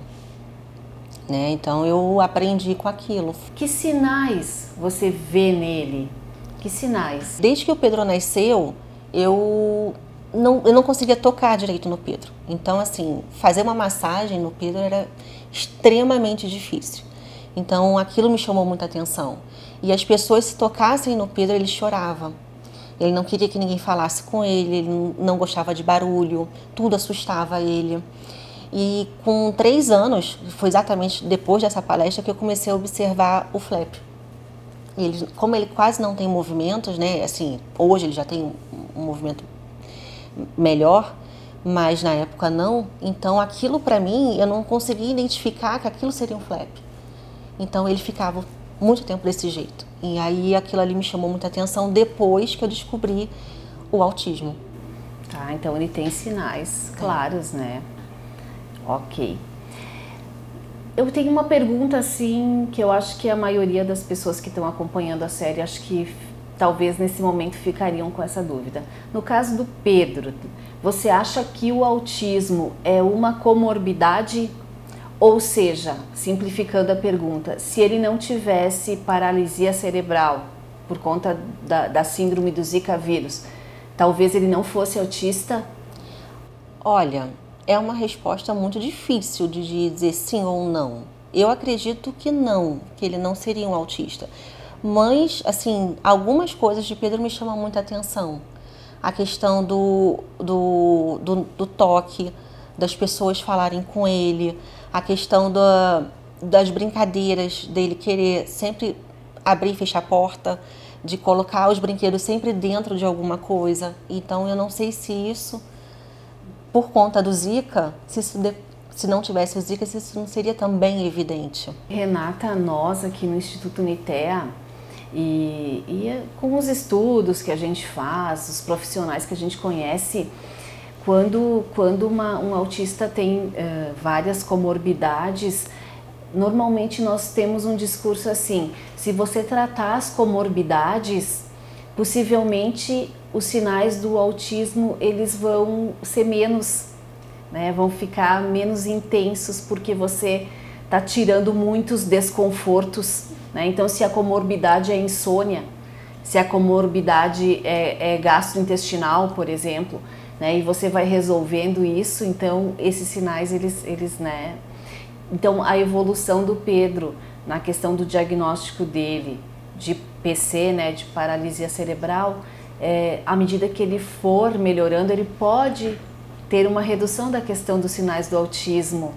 Né? 1.28 1.52
Então 1.52 1.86
eu 1.86 2.20
aprendi 2.20 2.76
com 2.76 2.88
aquilo. 2.88 3.34
Que 3.56 3.68
sinais 3.68 4.72
você 4.78 5.10
vê 5.10 5.52
nele? 5.52 6.12
Que 6.60 6.70
sinais? 6.70 7.38
Desde 7.40 7.66
que 7.66 7.72
o 7.72 7.76
Pedro 7.76 8.04
nasceu, 8.04 8.76
eu 9.14 9.96
não, 10.34 10.62
eu 10.66 10.74
não 10.74 10.84
conseguia 10.84 11.16
tocar 11.16 11.58
direito 11.58 11.90
no 11.90 11.98
Pedro. 11.98 12.32
Então, 12.48 12.80
assim, 12.80 13.24
fazer 13.32 13.62
uma 13.62 13.74
massagem 13.74 14.40
no 14.40 14.52
Pedro 14.52 14.80
era 14.80 15.08
extremamente 15.52 16.48
difícil. 16.48 17.04
Então, 17.56 17.98
aquilo 17.98 18.30
me 18.30 18.38
chamou 18.38 18.66
muita 18.66 18.86
atenção. 18.86 19.40
E 19.84 19.92
as 19.92 20.04
pessoas, 20.04 20.46
se 20.46 20.56
tocassem 20.56 21.16
no 21.16 21.28
Pedro, 21.28 21.56
ele 21.56 21.68
chorava. 21.68 22.32
Ele 23.00 23.12
não 23.12 23.24
queria 23.24 23.50
que 23.50 23.58
ninguém 23.58 23.80
falasse 23.80 24.24
com 24.24 24.46
ele, 24.46 24.76
ele 24.76 25.16
não 25.18 25.38
gostava 25.38 25.74
de 25.74 25.82
barulho, 25.82 26.48
tudo 26.76 26.96
assustava 26.96 27.60
ele. 27.60 28.02
E 28.72 29.08
com 29.26 29.52
três 29.52 29.90
anos, 29.90 30.38
foi 30.50 30.70
exatamente 30.70 31.24
depois 31.26 31.62
dessa 31.62 31.82
palestra 31.82 32.24
que 32.24 32.30
eu 32.30 32.36
comecei 32.36 32.72
a 32.72 32.76
observar 32.76 33.50
o 33.52 33.60
flap. 33.60 33.96
Ele, 34.98 35.28
como 35.36 35.56
ele 35.56 35.66
quase 35.66 36.02
não 36.02 36.16
tem 36.16 36.28
movimentos, 36.28 36.98
né? 36.98 37.24
Assim, 37.24 37.60
hoje 37.78 38.06
ele 38.06 38.14
já 38.14 38.24
tem 38.24 38.52
um, 38.96 39.02
movimento 39.02 39.44
melhor, 40.58 41.16
mas 41.64 42.04
na 42.04 42.14
época 42.14 42.50
não. 42.50 42.88
Então 43.02 43.40
aquilo 43.40 43.80
para 43.80 44.00
mim 44.00 44.38
eu 44.38 44.48
não 44.48 44.64
conseguia 44.64 45.12
identificar 45.12 45.80
que 45.80 45.88
aquilo 45.88 46.12
seria 46.12 46.36
um 46.36 46.40
flap. 46.40 46.70
Então 47.60 47.88
ele 47.88 48.00
ficava 48.00 48.44
muito 48.80 49.04
tempo 49.04 49.24
desse 49.24 49.50
jeito. 49.50 49.86
E 50.02 50.18
aí 50.18 50.56
aquilo 50.56 50.82
ali 50.82 50.96
me 50.96 51.04
chamou 51.04 51.30
muita 51.30 51.48
atenção 51.48 51.92
depois 51.92 52.56
que 52.56 52.64
eu 52.64 52.68
descobri 52.68 53.30
o 53.92 54.02
autismo. 54.02 54.56
Tá, 55.30 55.54
então 55.54 55.76
ele 55.76 55.88
tem 55.88 56.10
sinais 56.10 56.92
claros, 56.98 57.54
né? 57.54 57.82
Ok. 58.86 59.38
Eu 60.98 61.10
tenho 61.10 61.32
uma 61.32 61.46
pergunta 61.46 61.98
assim 61.98 62.68
que 62.72 62.84
eu 62.84 62.92
acho 62.92 63.18
que 63.18 63.30
a 63.30 63.36
maioria 63.36 63.86
das 63.86 64.04
pessoas 64.04 64.42
que 64.42 64.50
estão 64.50 64.68
acompanhando 64.68 65.24
a 65.24 65.30
série 65.30 65.62
acho 65.62 65.82
que 65.84 66.14
talvez 66.58 66.98
nesse 66.98 67.22
momento 67.22 67.56
ficariam 67.56 68.12
com 68.12 68.22
essa 68.22 68.44
dúvida. 68.44 68.84
No 69.14 69.22
caso 69.22 69.56
do 69.56 69.66
Pedro, 69.84 70.34
você 70.84 71.10
acha 71.10 71.44
que 71.44 71.72
o 71.72 71.86
autismo 71.86 72.74
é 72.84 73.04
uma 73.04 73.34
comorbidade? 73.34 74.50
Ou 75.20 75.40
seja, 75.40 75.96
simplificando 76.16 76.92
a 76.92 76.96
pergunta, 76.96 77.60
se 77.60 77.80
ele 77.80 78.00
não 78.00 78.18
tivesse 78.18 78.98
paralisia 78.98 79.72
cerebral 79.74 80.46
por 80.88 80.98
conta 80.98 81.40
da, 81.62 81.88
da 81.88 82.04
síndrome 82.04 82.50
do 82.50 82.64
Zika 82.64 82.98
vírus, 82.98 83.44
talvez 83.96 84.34
ele 84.34 84.48
não 84.48 84.64
fosse 84.64 84.98
autista? 84.98 85.64
Olha, 86.84 87.30
é 87.68 87.78
uma 87.78 87.94
resposta 87.94 88.52
muito 88.56 88.80
difícil 88.80 89.48
de 89.48 89.62
dizer 89.62 90.14
sim 90.14 90.44
ou 90.44 90.68
não. 90.68 91.04
Eu 91.32 91.50
acredito 91.50 92.12
que 92.18 92.32
não, 92.32 92.82
que 92.98 93.06
ele 93.06 93.20
não 93.20 93.36
seria 93.36 93.68
um 93.68 93.76
autista. 93.76 94.28
Mas, 94.84 95.44
assim, 95.46 95.96
algumas 96.04 96.56
coisas 96.56 96.86
de 96.86 96.96
Pedro 96.96 97.22
me 97.22 97.30
chamam 97.30 97.56
muita 97.56 97.80
atenção. 97.80 98.42
A 99.02 99.12
questão 99.12 99.64
do, 99.64 100.20
do, 100.38 101.20
do, 101.24 101.36
do 101.58 101.66
toque, 101.66 102.32
das 102.78 102.96
pessoas 102.96 103.42
falarem 103.42 103.82
com 103.82 104.08
ele, 104.08 104.58
a 104.92 105.02
questão 105.02 105.52
da, 105.52 106.04
das 106.42 106.70
brincadeiras 106.70 107.66
dele 107.66 107.96
querer 107.96 108.48
sempre 108.48 108.96
abrir 109.44 109.72
e 109.72 109.76
fechar 109.76 110.00
a 110.00 110.04
porta, 110.04 110.60
de 111.04 111.18
colocar 111.18 111.70
os 111.70 111.80
brinquedos 111.80 112.22
sempre 112.22 112.54
dentro 112.54 112.98
de 112.98 113.04
alguma 113.04 113.38
coisa. 113.38 113.96
Então, 114.10 114.48
eu 114.48 114.56
não 114.56 114.70
sei 114.70 114.92
se 114.92 115.12
isso 115.12 115.62
por 116.72 116.90
conta 116.92 117.22
do 117.22 117.34
Zika, 117.34 117.94
se, 118.08 118.22
se 118.22 119.08
não 119.08 119.22
tivesse 119.22 119.58
o 119.58 119.62
Zika, 119.62 119.84
isso 119.84 120.18
não 120.18 120.28
seria 120.28 120.54
também 120.54 121.06
evidente. 121.06 121.70
Renata, 121.90 122.56
nós 122.56 123.04
aqui 123.04 123.26
no 123.26 123.36
Instituto 123.36 123.82
Unitea, 123.82 124.48
e, 125.14 125.84
e 125.88 126.22
com 126.40 126.58
os 126.58 126.68
estudos 126.68 127.42
que 127.42 127.52
a 127.52 127.56
gente 127.56 127.88
faz, 127.88 128.48
os 128.50 128.62
profissionais 128.62 129.26
que 129.26 129.34
a 129.34 129.38
gente 129.38 129.58
conhece, 129.58 130.28
quando, 131.06 131.66
quando 131.76 132.08
uma, 132.08 132.40
um 132.40 132.54
autista 132.54 133.08
tem 133.08 133.40
uh, 133.40 133.54
várias 134.02 134.44
comorbidades, 134.44 135.68
normalmente 136.34 137.02
nós 137.02 137.34
temos 137.34 137.66
um 137.66 137.76
discurso 137.76 138.30
assim: 138.30 138.72
se 138.96 139.12
você 139.12 139.44
tratar 139.44 139.96
as 139.96 140.12
comorbidades, 140.12 141.46
possivelmente 141.96 143.14
os 143.34 143.46
sinais 143.46 144.00
do 144.00 144.18
autismo 144.18 144.98
eles 145.00 145.36
vão 145.36 145.94
ser 146.04 146.26
menos, 146.26 146.88
né, 147.52 147.72
vão 147.72 147.90
ficar 147.90 148.42
menos 148.42 148.86
intensos 148.86 149.62
porque 149.62 149.94
você 149.94 150.48
está 150.86 151.02
tirando 151.02 151.54
muitos 151.54 152.04
desconfortos. 152.04 153.26
Né? 153.54 153.68
Então, 153.68 153.88
se 153.88 154.04
a 154.04 154.10
comorbidade 154.10 154.92
é 154.92 154.98
insônia, 154.98 155.64
se 156.24 156.38
a 156.38 156.44
comorbidade 156.44 157.62
é, 157.66 158.16
é 158.16 158.18
gastrointestinal, 158.18 159.30
por 159.30 159.50
exemplo, 159.50 160.02
né, 160.40 160.58
e 160.58 160.62
você 160.62 160.90
vai 160.90 161.06
resolvendo 161.06 161.84
isso, 161.86 162.24
então 162.26 162.74
esses 162.80 163.08
sinais 163.08 163.54
eles, 163.54 163.84
eles, 163.86 164.18
né? 164.18 164.56
Então, 165.32 165.64
a 165.64 165.78
evolução 165.78 166.44
do 166.44 166.56
Pedro 166.56 167.16
na 167.46 167.60
questão 167.60 167.96
do 167.96 168.06
diagnóstico 168.06 168.84
dele 168.84 169.40
de 169.78 169.96
PC, 170.22 170.72
né, 170.72 170.92
de 170.92 171.06
paralisia 171.06 171.70
cerebral, 171.70 172.42
é, 172.80 173.20
à 173.26 173.36
medida 173.36 173.68
que 173.68 173.82
ele 173.82 174.00
for 174.00 174.58
melhorando, 174.58 175.12
ele 175.12 175.28
pode 175.38 175.98
ter 176.50 176.68
uma 176.68 176.82
redução 176.82 177.32
da 177.32 177.40
questão 177.40 177.80
dos 177.80 177.92
sinais 177.92 178.28
do 178.28 178.38
autismo. 178.38 179.14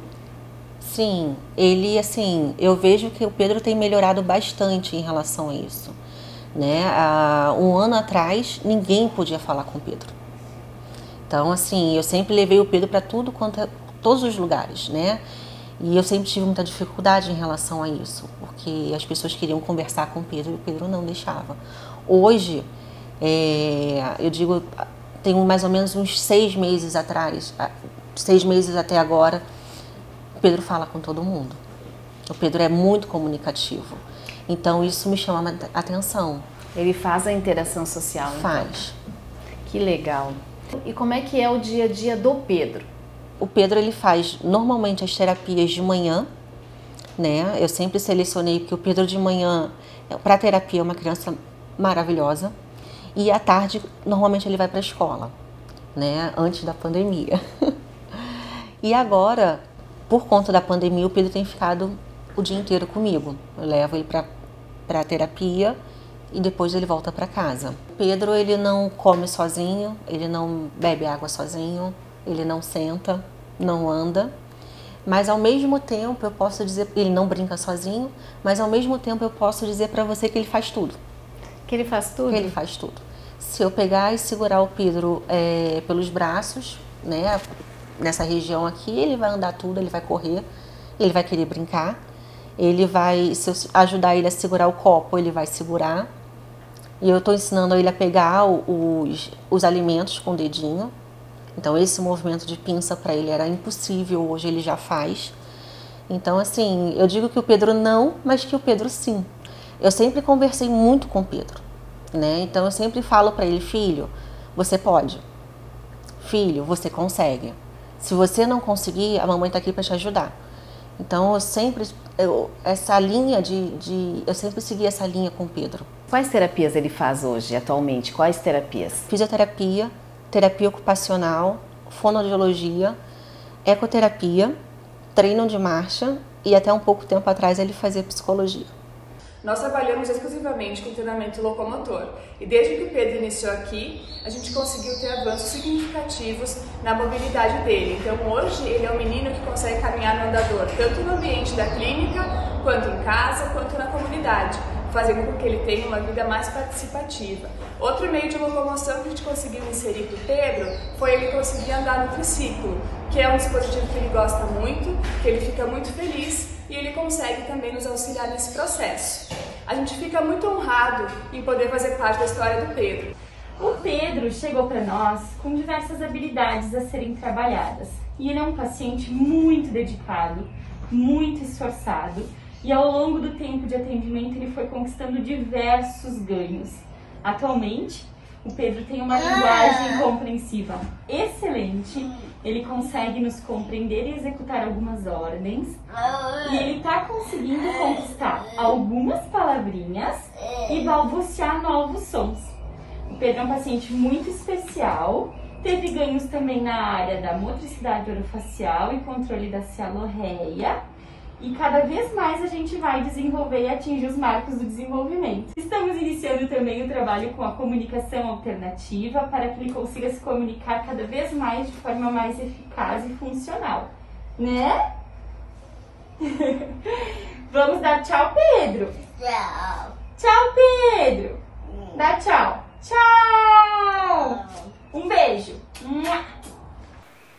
Sim, 0.94 1.34
ele 1.56 1.98
assim, 1.98 2.54
eu 2.56 2.76
vejo 2.76 3.10
que 3.10 3.26
o 3.26 3.30
Pedro 3.32 3.60
tem 3.60 3.74
melhorado 3.74 4.22
bastante 4.22 4.94
em 4.94 5.00
relação 5.00 5.50
a 5.50 5.54
isso. 5.54 5.90
Né? 6.54 6.86
Há 6.86 7.52
um 7.58 7.76
ano 7.76 7.96
atrás, 7.96 8.60
ninguém 8.64 9.08
podia 9.08 9.40
falar 9.40 9.64
com 9.64 9.78
o 9.78 9.80
Pedro. 9.80 10.08
Então, 11.26 11.50
assim, 11.50 11.96
eu 11.96 12.02
sempre 12.04 12.32
levei 12.32 12.60
o 12.60 12.64
Pedro 12.64 12.86
para 12.86 13.00
tudo 13.00 13.32
quanto 13.32 13.60
é, 13.60 13.68
todos 14.00 14.22
os 14.22 14.38
lugares, 14.38 14.88
né? 14.88 15.20
E 15.80 15.96
eu 15.96 16.02
sempre 16.04 16.28
tive 16.28 16.46
muita 16.46 16.62
dificuldade 16.62 17.28
em 17.28 17.34
relação 17.34 17.82
a 17.82 17.88
isso, 17.88 18.30
porque 18.38 18.92
as 18.94 19.04
pessoas 19.04 19.34
queriam 19.34 19.58
conversar 19.58 20.12
com 20.12 20.20
o 20.20 20.22
Pedro 20.22 20.52
e 20.52 20.54
o 20.54 20.58
Pedro 20.58 20.86
não 20.86 21.04
deixava. 21.04 21.56
Hoje, 22.06 22.62
é, 23.20 24.14
eu 24.20 24.30
digo, 24.30 24.62
tem 25.24 25.34
mais 25.44 25.64
ou 25.64 25.70
menos 25.70 25.96
uns 25.96 26.20
seis 26.20 26.54
meses 26.54 26.94
atrás, 26.94 27.52
seis 28.14 28.44
meses 28.44 28.76
até 28.76 28.96
agora, 28.96 29.42
Pedro 30.44 30.60
fala 30.60 30.84
com 30.84 31.00
todo 31.00 31.24
mundo. 31.24 31.56
O 32.28 32.34
Pedro 32.34 32.62
é 32.62 32.68
muito 32.68 33.08
comunicativo. 33.08 33.96
Então 34.46 34.84
isso 34.84 35.08
me 35.08 35.16
chama 35.16 35.56
a 35.72 35.78
atenção. 35.78 36.42
Ele 36.76 36.92
faz 36.92 37.26
a 37.26 37.32
interação 37.32 37.86
social. 37.86 38.28
Então. 38.28 38.42
Faz. 38.42 38.92
Que 39.64 39.78
legal. 39.78 40.34
E 40.84 40.92
como 40.92 41.14
é 41.14 41.22
que 41.22 41.40
é 41.40 41.48
o 41.48 41.58
dia 41.58 41.86
a 41.86 41.88
dia 41.88 42.14
do 42.14 42.34
Pedro? 42.46 42.84
O 43.40 43.46
Pedro 43.46 43.78
ele 43.78 43.90
faz 43.90 44.38
normalmente 44.44 45.02
as 45.02 45.16
terapias 45.16 45.70
de 45.70 45.80
manhã, 45.80 46.26
né? 47.16 47.56
Eu 47.58 47.68
sempre 47.68 47.98
selecionei 47.98 48.60
que 48.60 48.74
o 48.74 48.76
Pedro 48.76 49.06
de 49.06 49.16
manhã 49.16 49.70
para 50.22 50.36
terapia 50.36 50.80
é 50.80 50.82
uma 50.82 50.94
criança 50.94 51.34
maravilhosa. 51.78 52.52
E 53.16 53.30
à 53.30 53.38
tarde, 53.38 53.80
normalmente 54.04 54.46
ele 54.46 54.58
vai 54.58 54.68
para 54.68 54.78
a 54.78 54.80
escola, 54.80 55.30
né? 55.96 56.34
Antes 56.36 56.64
da 56.64 56.74
pandemia. 56.74 57.40
e 58.82 58.92
agora, 58.92 59.72
por 60.14 60.26
conta 60.26 60.52
da 60.52 60.60
pandemia, 60.60 61.04
o 61.04 61.10
Pedro 61.10 61.32
tem 61.32 61.44
ficado 61.44 61.90
o 62.36 62.42
dia 62.42 62.56
inteiro 62.56 62.86
comigo. 62.86 63.34
Eu 63.58 63.66
levo 63.66 63.96
ele 63.96 64.04
para 64.04 64.24
para 64.86 65.02
terapia 65.02 65.76
e 66.32 66.40
depois 66.40 66.72
ele 66.72 66.86
volta 66.86 67.10
para 67.10 67.26
casa. 67.26 67.74
O 67.90 67.96
Pedro 67.96 68.32
ele 68.32 68.56
não 68.56 68.88
come 68.88 69.26
sozinho, 69.26 69.98
ele 70.06 70.28
não 70.28 70.70
bebe 70.78 71.04
água 71.04 71.28
sozinho, 71.28 71.92
ele 72.24 72.44
não 72.44 72.62
senta, 72.62 73.24
não 73.58 73.90
anda. 73.90 74.32
Mas 75.04 75.28
ao 75.28 75.36
mesmo 75.36 75.80
tempo 75.80 76.24
eu 76.24 76.30
posso 76.30 76.64
dizer, 76.64 76.92
ele 76.94 77.10
não 77.10 77.26
brinca 77.26 77.56
sozinho, 77.56 78.08
mas 78.44 78.60
ao 78.60 78.68
mesmo 78.68 78.96
tempo 79.00 79.24
eu 79.24 79.30
posso 79.30 79.66
dizer 79.66 79.88
para 79.88 80.04
você 80.04 80.28
que 80.28 80.38
ele 80.38 80.46
faz 80.46 80.70
tudo. 80.70 80.94
Que 81.66 81.74
ele 81.74 81.84
faz 81.84 82.10
tudo? 82.10 82.30
Que 82.30 82.36
ele 82.36 82.50
faz 82.52 82.76
tudo. 82.76 83.02
Se 83.40 83.64
eu 83.64 83.70
pegar 83.70 84.14
e 84.14 84.18
segurar 84.18 84.62
o 84.62 84.68
Pedro 84.68 85.24
é, 85.28 85.82
pelos 85.88 86.08
braços, 86.08 86.78
né, 87.02 87.36
nessa 87.98 88.24
região 88.24 88.66
aqui, 88.66 88.90
ele 88.90 89.16
vai 89.16 89.30
andar 89.30 89.52
tudo, 89.52 89.80
ele 89.80 89.90
vai 89.90 90.00
correr, 90.00 90.44
ele 90.98 91.12
vai 91.12 91.22
querer 91.22 91.44
brincar, 91.44 91.98
ele 92.58 92.86
vai, 92.86 93.34
se 93.34 93.68
ajudar 93.72 94.16
ele 94.16 94.26
a 94.26 94.30
segurar 94.30 94.68
o 94.68 94.72
copo, 94.72 95.18
ele 95.18 95.30
vai 95.30 95.46
segurar. 95.46 96.08
E 97.00 97.10
eu 97.10 97.18
estou 97.18 97.34
ensinando 97.34 97.74
ele 97.74 97.88
a 97.88 97.92
pegar 97.92 98.44
os, 98.44 99.30
os 99.50 99.64
alimentos 99.64 100.18
com 100.18 100.32
o 100.32 100.36
dedinho. 100.36 100.92
Então 101.58 101.76
esse 101.76 102.00
movimento 102.00 102.46
de 102.46 102.56
pinça 102.56 102.96
para 102.96 103.14
ele 103.14 103.30
era 103.30 103.46
impossível, 103.46 104.28
hoje 104.28 104.48
ele 104.48 104.60
já 104.60 104.76
faz. 104.76 105.32
Então 106.08 106.38
assim, 106.38 106.94
eu 106.96 107.06
digo 107.06 107.28
que 107.28 107.38
o 107.38 107.42
Pedro 107.42 107.74
não, 107.74 108.14
mas 108.24 108.44
que 108.44 108.54
o 108.54 108.60
Pedro 108.60 108.88
sim. 108.88 109.24
Eu 109.80 109.90
sempre 109.90 110.22
conversei 110.22 110.68
muito 110.68 111.08
com 111.08 111.20
o 111.20 111.24
Pedro, 111.24 111.60
né? 112.12 112.40
Então 112.40 112.64
eu 112.64 112.70
sempre 112.70 113.02
falo 113.02 113.32
para 113.32 113.44
ele, 113.44 113.60
filho, 113.60 114.08
você 114.56 114.78
pode. 114.78 115.20
Filho, 116.20 116.64
você 116.64 116.88
consegue. 116.88 117.52
Se 118.04 118.12
você 118.12 118.46
não 118.46 118.60
conseguir, 118.60 119.18
a 119.18 119.26
mamãe 119.26 119.46
está 119.46 119.58
aqui 119.58 119.72
para 119.72 119.82
te 119.82 119.90
ajudar. 119.94 120.30
Então 121.00 121.32
eu 121.32 121.40
sempre 121.40 121.88
eu, 122.18 122.50
essa 122.62 123.00
linha 123.00 123.40
de, 123.40 123.70
de 123.78 124.22
eu 124.26 124.34
sempre 124.34 124.60
segui 124.60 124.84
essa 124.84 125.06
linha 125.06 125.30
com 125.30 125.44
o 125.44 125.48
Pedro. 125.48 125.86
Quais 126.10 126.28
terapias 126.28 126.76
ele 126.76 126.90
faz 126.90 127.24
hoje, 127.24 127.56
atualmente? 127.56 128.12
Quais 128.12 128.36
terapias? 128.36 128.92
Fisioterapia, 129.08 129.90
terapia 130.30 130.68
ocupacional, 130.68 131.62
fonoaudiologia, 131.88 132.94
ecoterapia, 133.64 134.54
treino 135.14 135.46
de 135.46 135.58
marcha 135.58 136.18
e 136.44 136.54
até 136.54 136.70
um 136.70 136.80
pouco 136.80 137.06
tempo 137.06 137.28
atrás 137.30 137.58
ele 137.58 137.72
fazia 137.72 138.02
psicologia. 138.02 138.66
Nós 139.44 139.60
trabalhamos 139.60 140.08
exclusivamente 140.08 140.80
com 140.80 140.94
treinamento 140.94 141.42
locomotor 141.42 142.08
e 142.40 142.46
desde 142.46 142.76
que 142.76 142.84
o 142.84 142.88
Pedro 142.88 143.18
iniciou 143.18 143.52
aqui, 143.52 144.02
a 144.24 144.30
gente 144.30 144.50
conseguiu 144.54 144.98
ter 144.98 145.18
avanços 145.18 145.50
significativos 145.50 146.62
na 146.82 146.94
mobilidade 146.94 147.62
dele. 147.62 148.00
Então 148.00 148.16
hoje 148.32 148.66
ele 148.66 148.86
é 148.86 148.90
um 148.90 148.96
menino 148.96 149.30
que 149.30 149.40
consegue 149.42 149.82
caminhar 149.82 150.16
no 150.16 150.30
andador, 150.30 150.66
tanto 150.78 150.98
no 151.02 151.16
ambiente 151.16 151.52
da 151.52 151.66
clínica, 151.66 152.24
quanto 152.62 152.88
em 152.88 153.02
casa, 153.04 153.50
quanto 153.50 153.76
na 153.76 153.88
comunidade 153.88 154.58
fazendo 154.94 155.26
com 155.26 155.36
que 155.36 155.46
ele 155.46 155.58
tenha 155.66 155.88
uma 155.88 156.00
vida 156.00 156.24
mais 156.24 156.48
participativa. 156.48 157.50
Outro 157.80 158.10
meio 158.10 158.30
de 158.30 158.38
locomoção 158.38 159.02
que 159.02 159.08
a 159.08 159.10
gente 159.10 159.22
conseguiu 159.22 159.60
inserir 159.68 160.04
para 160.04 160.16
o 160.16 160.20
Pedro 160.20 160.70
foi 160.96 161.14
ele 161.14 161.32
conseguir 161.32 161.72
andar 161.72 162.06
no 162.06 162.14
triciclo, 162.14 162.80
que 163.10 163.20
é 163.20 163.28
um 163.28 163.36
dispositivo 163.36 163.86
que 163.88 163.98
ele 163.98 164.08
gosta 164.10 164.46
muito, 164.46 164.96
que 165.20 165.28
ele 165.28 165.44
fica 165.44 165.66
muito 165.66 165.92
feliz 165.92 166.53
e 166.68 166.74
ele 166.74 166.92
consegue 166.92 167.42
também 167.42 167.72
nos 167.72 167.86
auxiliar 167.86 168.28
nesse 168.28 168.52
processo. 168.52 169.34
A 169.66 169.74
gente 169.74 169.94
fica 169.94 170.20
muito 170.20 170.46
honrado 170.46 171.06
em 171.32 171.42
poder 171.42 171.70
fazer 171.70 171.96
parte 171.96 172.18
da 172.18 172.24
história 172.24 172.64
do 172.64 172.74
Pedro. 172.74 173.14
O 173.60 173.80
Pedro 173.82 174.30
chegou 174.32 174.66
para 174.66 174.82
nós 174.82 175.20
com 175.42 175.54
diversas 175.54 176.02
habilidades 176.02 176.74
a 176.74 176.82
serem 176.82 177.14
trabalhadas 177.14 177.88
e 178.18 178.28
ele 178.28 178.38
é 178.38 178.42
um 178.42 178.56
paciente 178.56 179.10
muito 179.10 179.70
dedicado, 179.70 180.48
muito 180.90 181.42
esforçado 181.44 182.26
e 182.62 182.72
ao 182.72 182.90
longo 182.90 183.20
do 183.20 183.36
tempo 183.36 183.66
de 183.66 183.74
atendimento 183.74 184.36
ele 184.36 184.50
foi 184.52 184.66
conquistando 184.66 185.20
diversos 185.20 186.18
ganhos. 186.18 186.70
Atualmente, 187.22 188.04
o 188.44 188.52
Pedro 188.52 188.84
tem 188.84 189.00
uma 189.00 189.18
linguagem 189.18 189.98
compreensiva 189.98 190.78
excelente, 191.08 192.10
ele 192.44 192.64
consegue 192.64 193.20
nos 193.20 193.40
compreender 193.40 194.06
e 194.06 194.16
executar 194.16 194.64
algumas 194.64 195.06
ordens, 195.06 195.76
e 196.50 196.56
ele 196.56 196.76
está 196.78 197.00
conseguindo 197.06 197.66
conquistar 197.78 198.44
algumas 198.56 199.24
palavrinhas 199.26 200.30
e 200.70 200.84
balbuciar 200.84 201.62
novos 201.62 202.02
sons. 202.02 202.38
O 203.10 203.16
Pedro 203.16 203.42
é 203.42 203.44
um 203.44 203.48
paciente 203.48 203.92
muito 203.92 204.28
especial, 204.28 205.34
teve 205.62 205.88
ganhos 205.88 206.24
também 206.24 206.62
na 206.62 206.74
área 206.74 207.22
da 207.22 207.38
motricidade 207.38 208.10
orofacial 208.10 208.92
e 208.92 209.00
controle 209.00 209.48
da 209.48 209.62
cialorreia 209.62 210.82
e 211.40 211.54
cada 211.54 211.80
vez 211.80 212.12
mais 212.14 212.42
a 212.42 212.46
gente 212.46 212.76
vai 212.76 213.02
desenvolver 213.02 213.62
e 213.62 213.68
atingir 213.68 214.06
os 214.06 214.16
marcos 214.16 214.58
do 214.58 214.64
desenvolvimento. 214.64 215.52
Estamos 215.56 215.96
iniciando 215.96 216.48
também 216.48 216.84
o 216.84 216.88
trabalho 216.88 217.30
com 217.30 217.44
a 217.44 217.52
comunicação 217.52 218.28
alternativa 218.28 219.20
para 219.24 219.48
que 219.48 219.60
ele 219.60 219.72
consiga 219.72 220.10
se 220.10 220.20
comunicar 220.20 220.86
cada 220.86 221.04
vez 221.06 221.32
mais 221.32 221.66
de 221.66 221.72
forma 221.74 222.10
mais 222.10 222.38
eficaz 222.38 223.04
e 223.04 223.14
funcional, 223.14 223.90
né? 224.38 224.94
Vamos 227.50 227.80
dar 227.80 228.02
tchau, 228.02 228.34
Pedro. 228.34 228.92
Tchau. 229.18 229.96
Tchau, 230.16 230.54
Pedro. 230.54 231.38
Dá 231.96 232.16
tchau. 232.18 232.64
Tchau. 232.82 234.46
Um 234.92 235.08
beijo. 235.08 235.60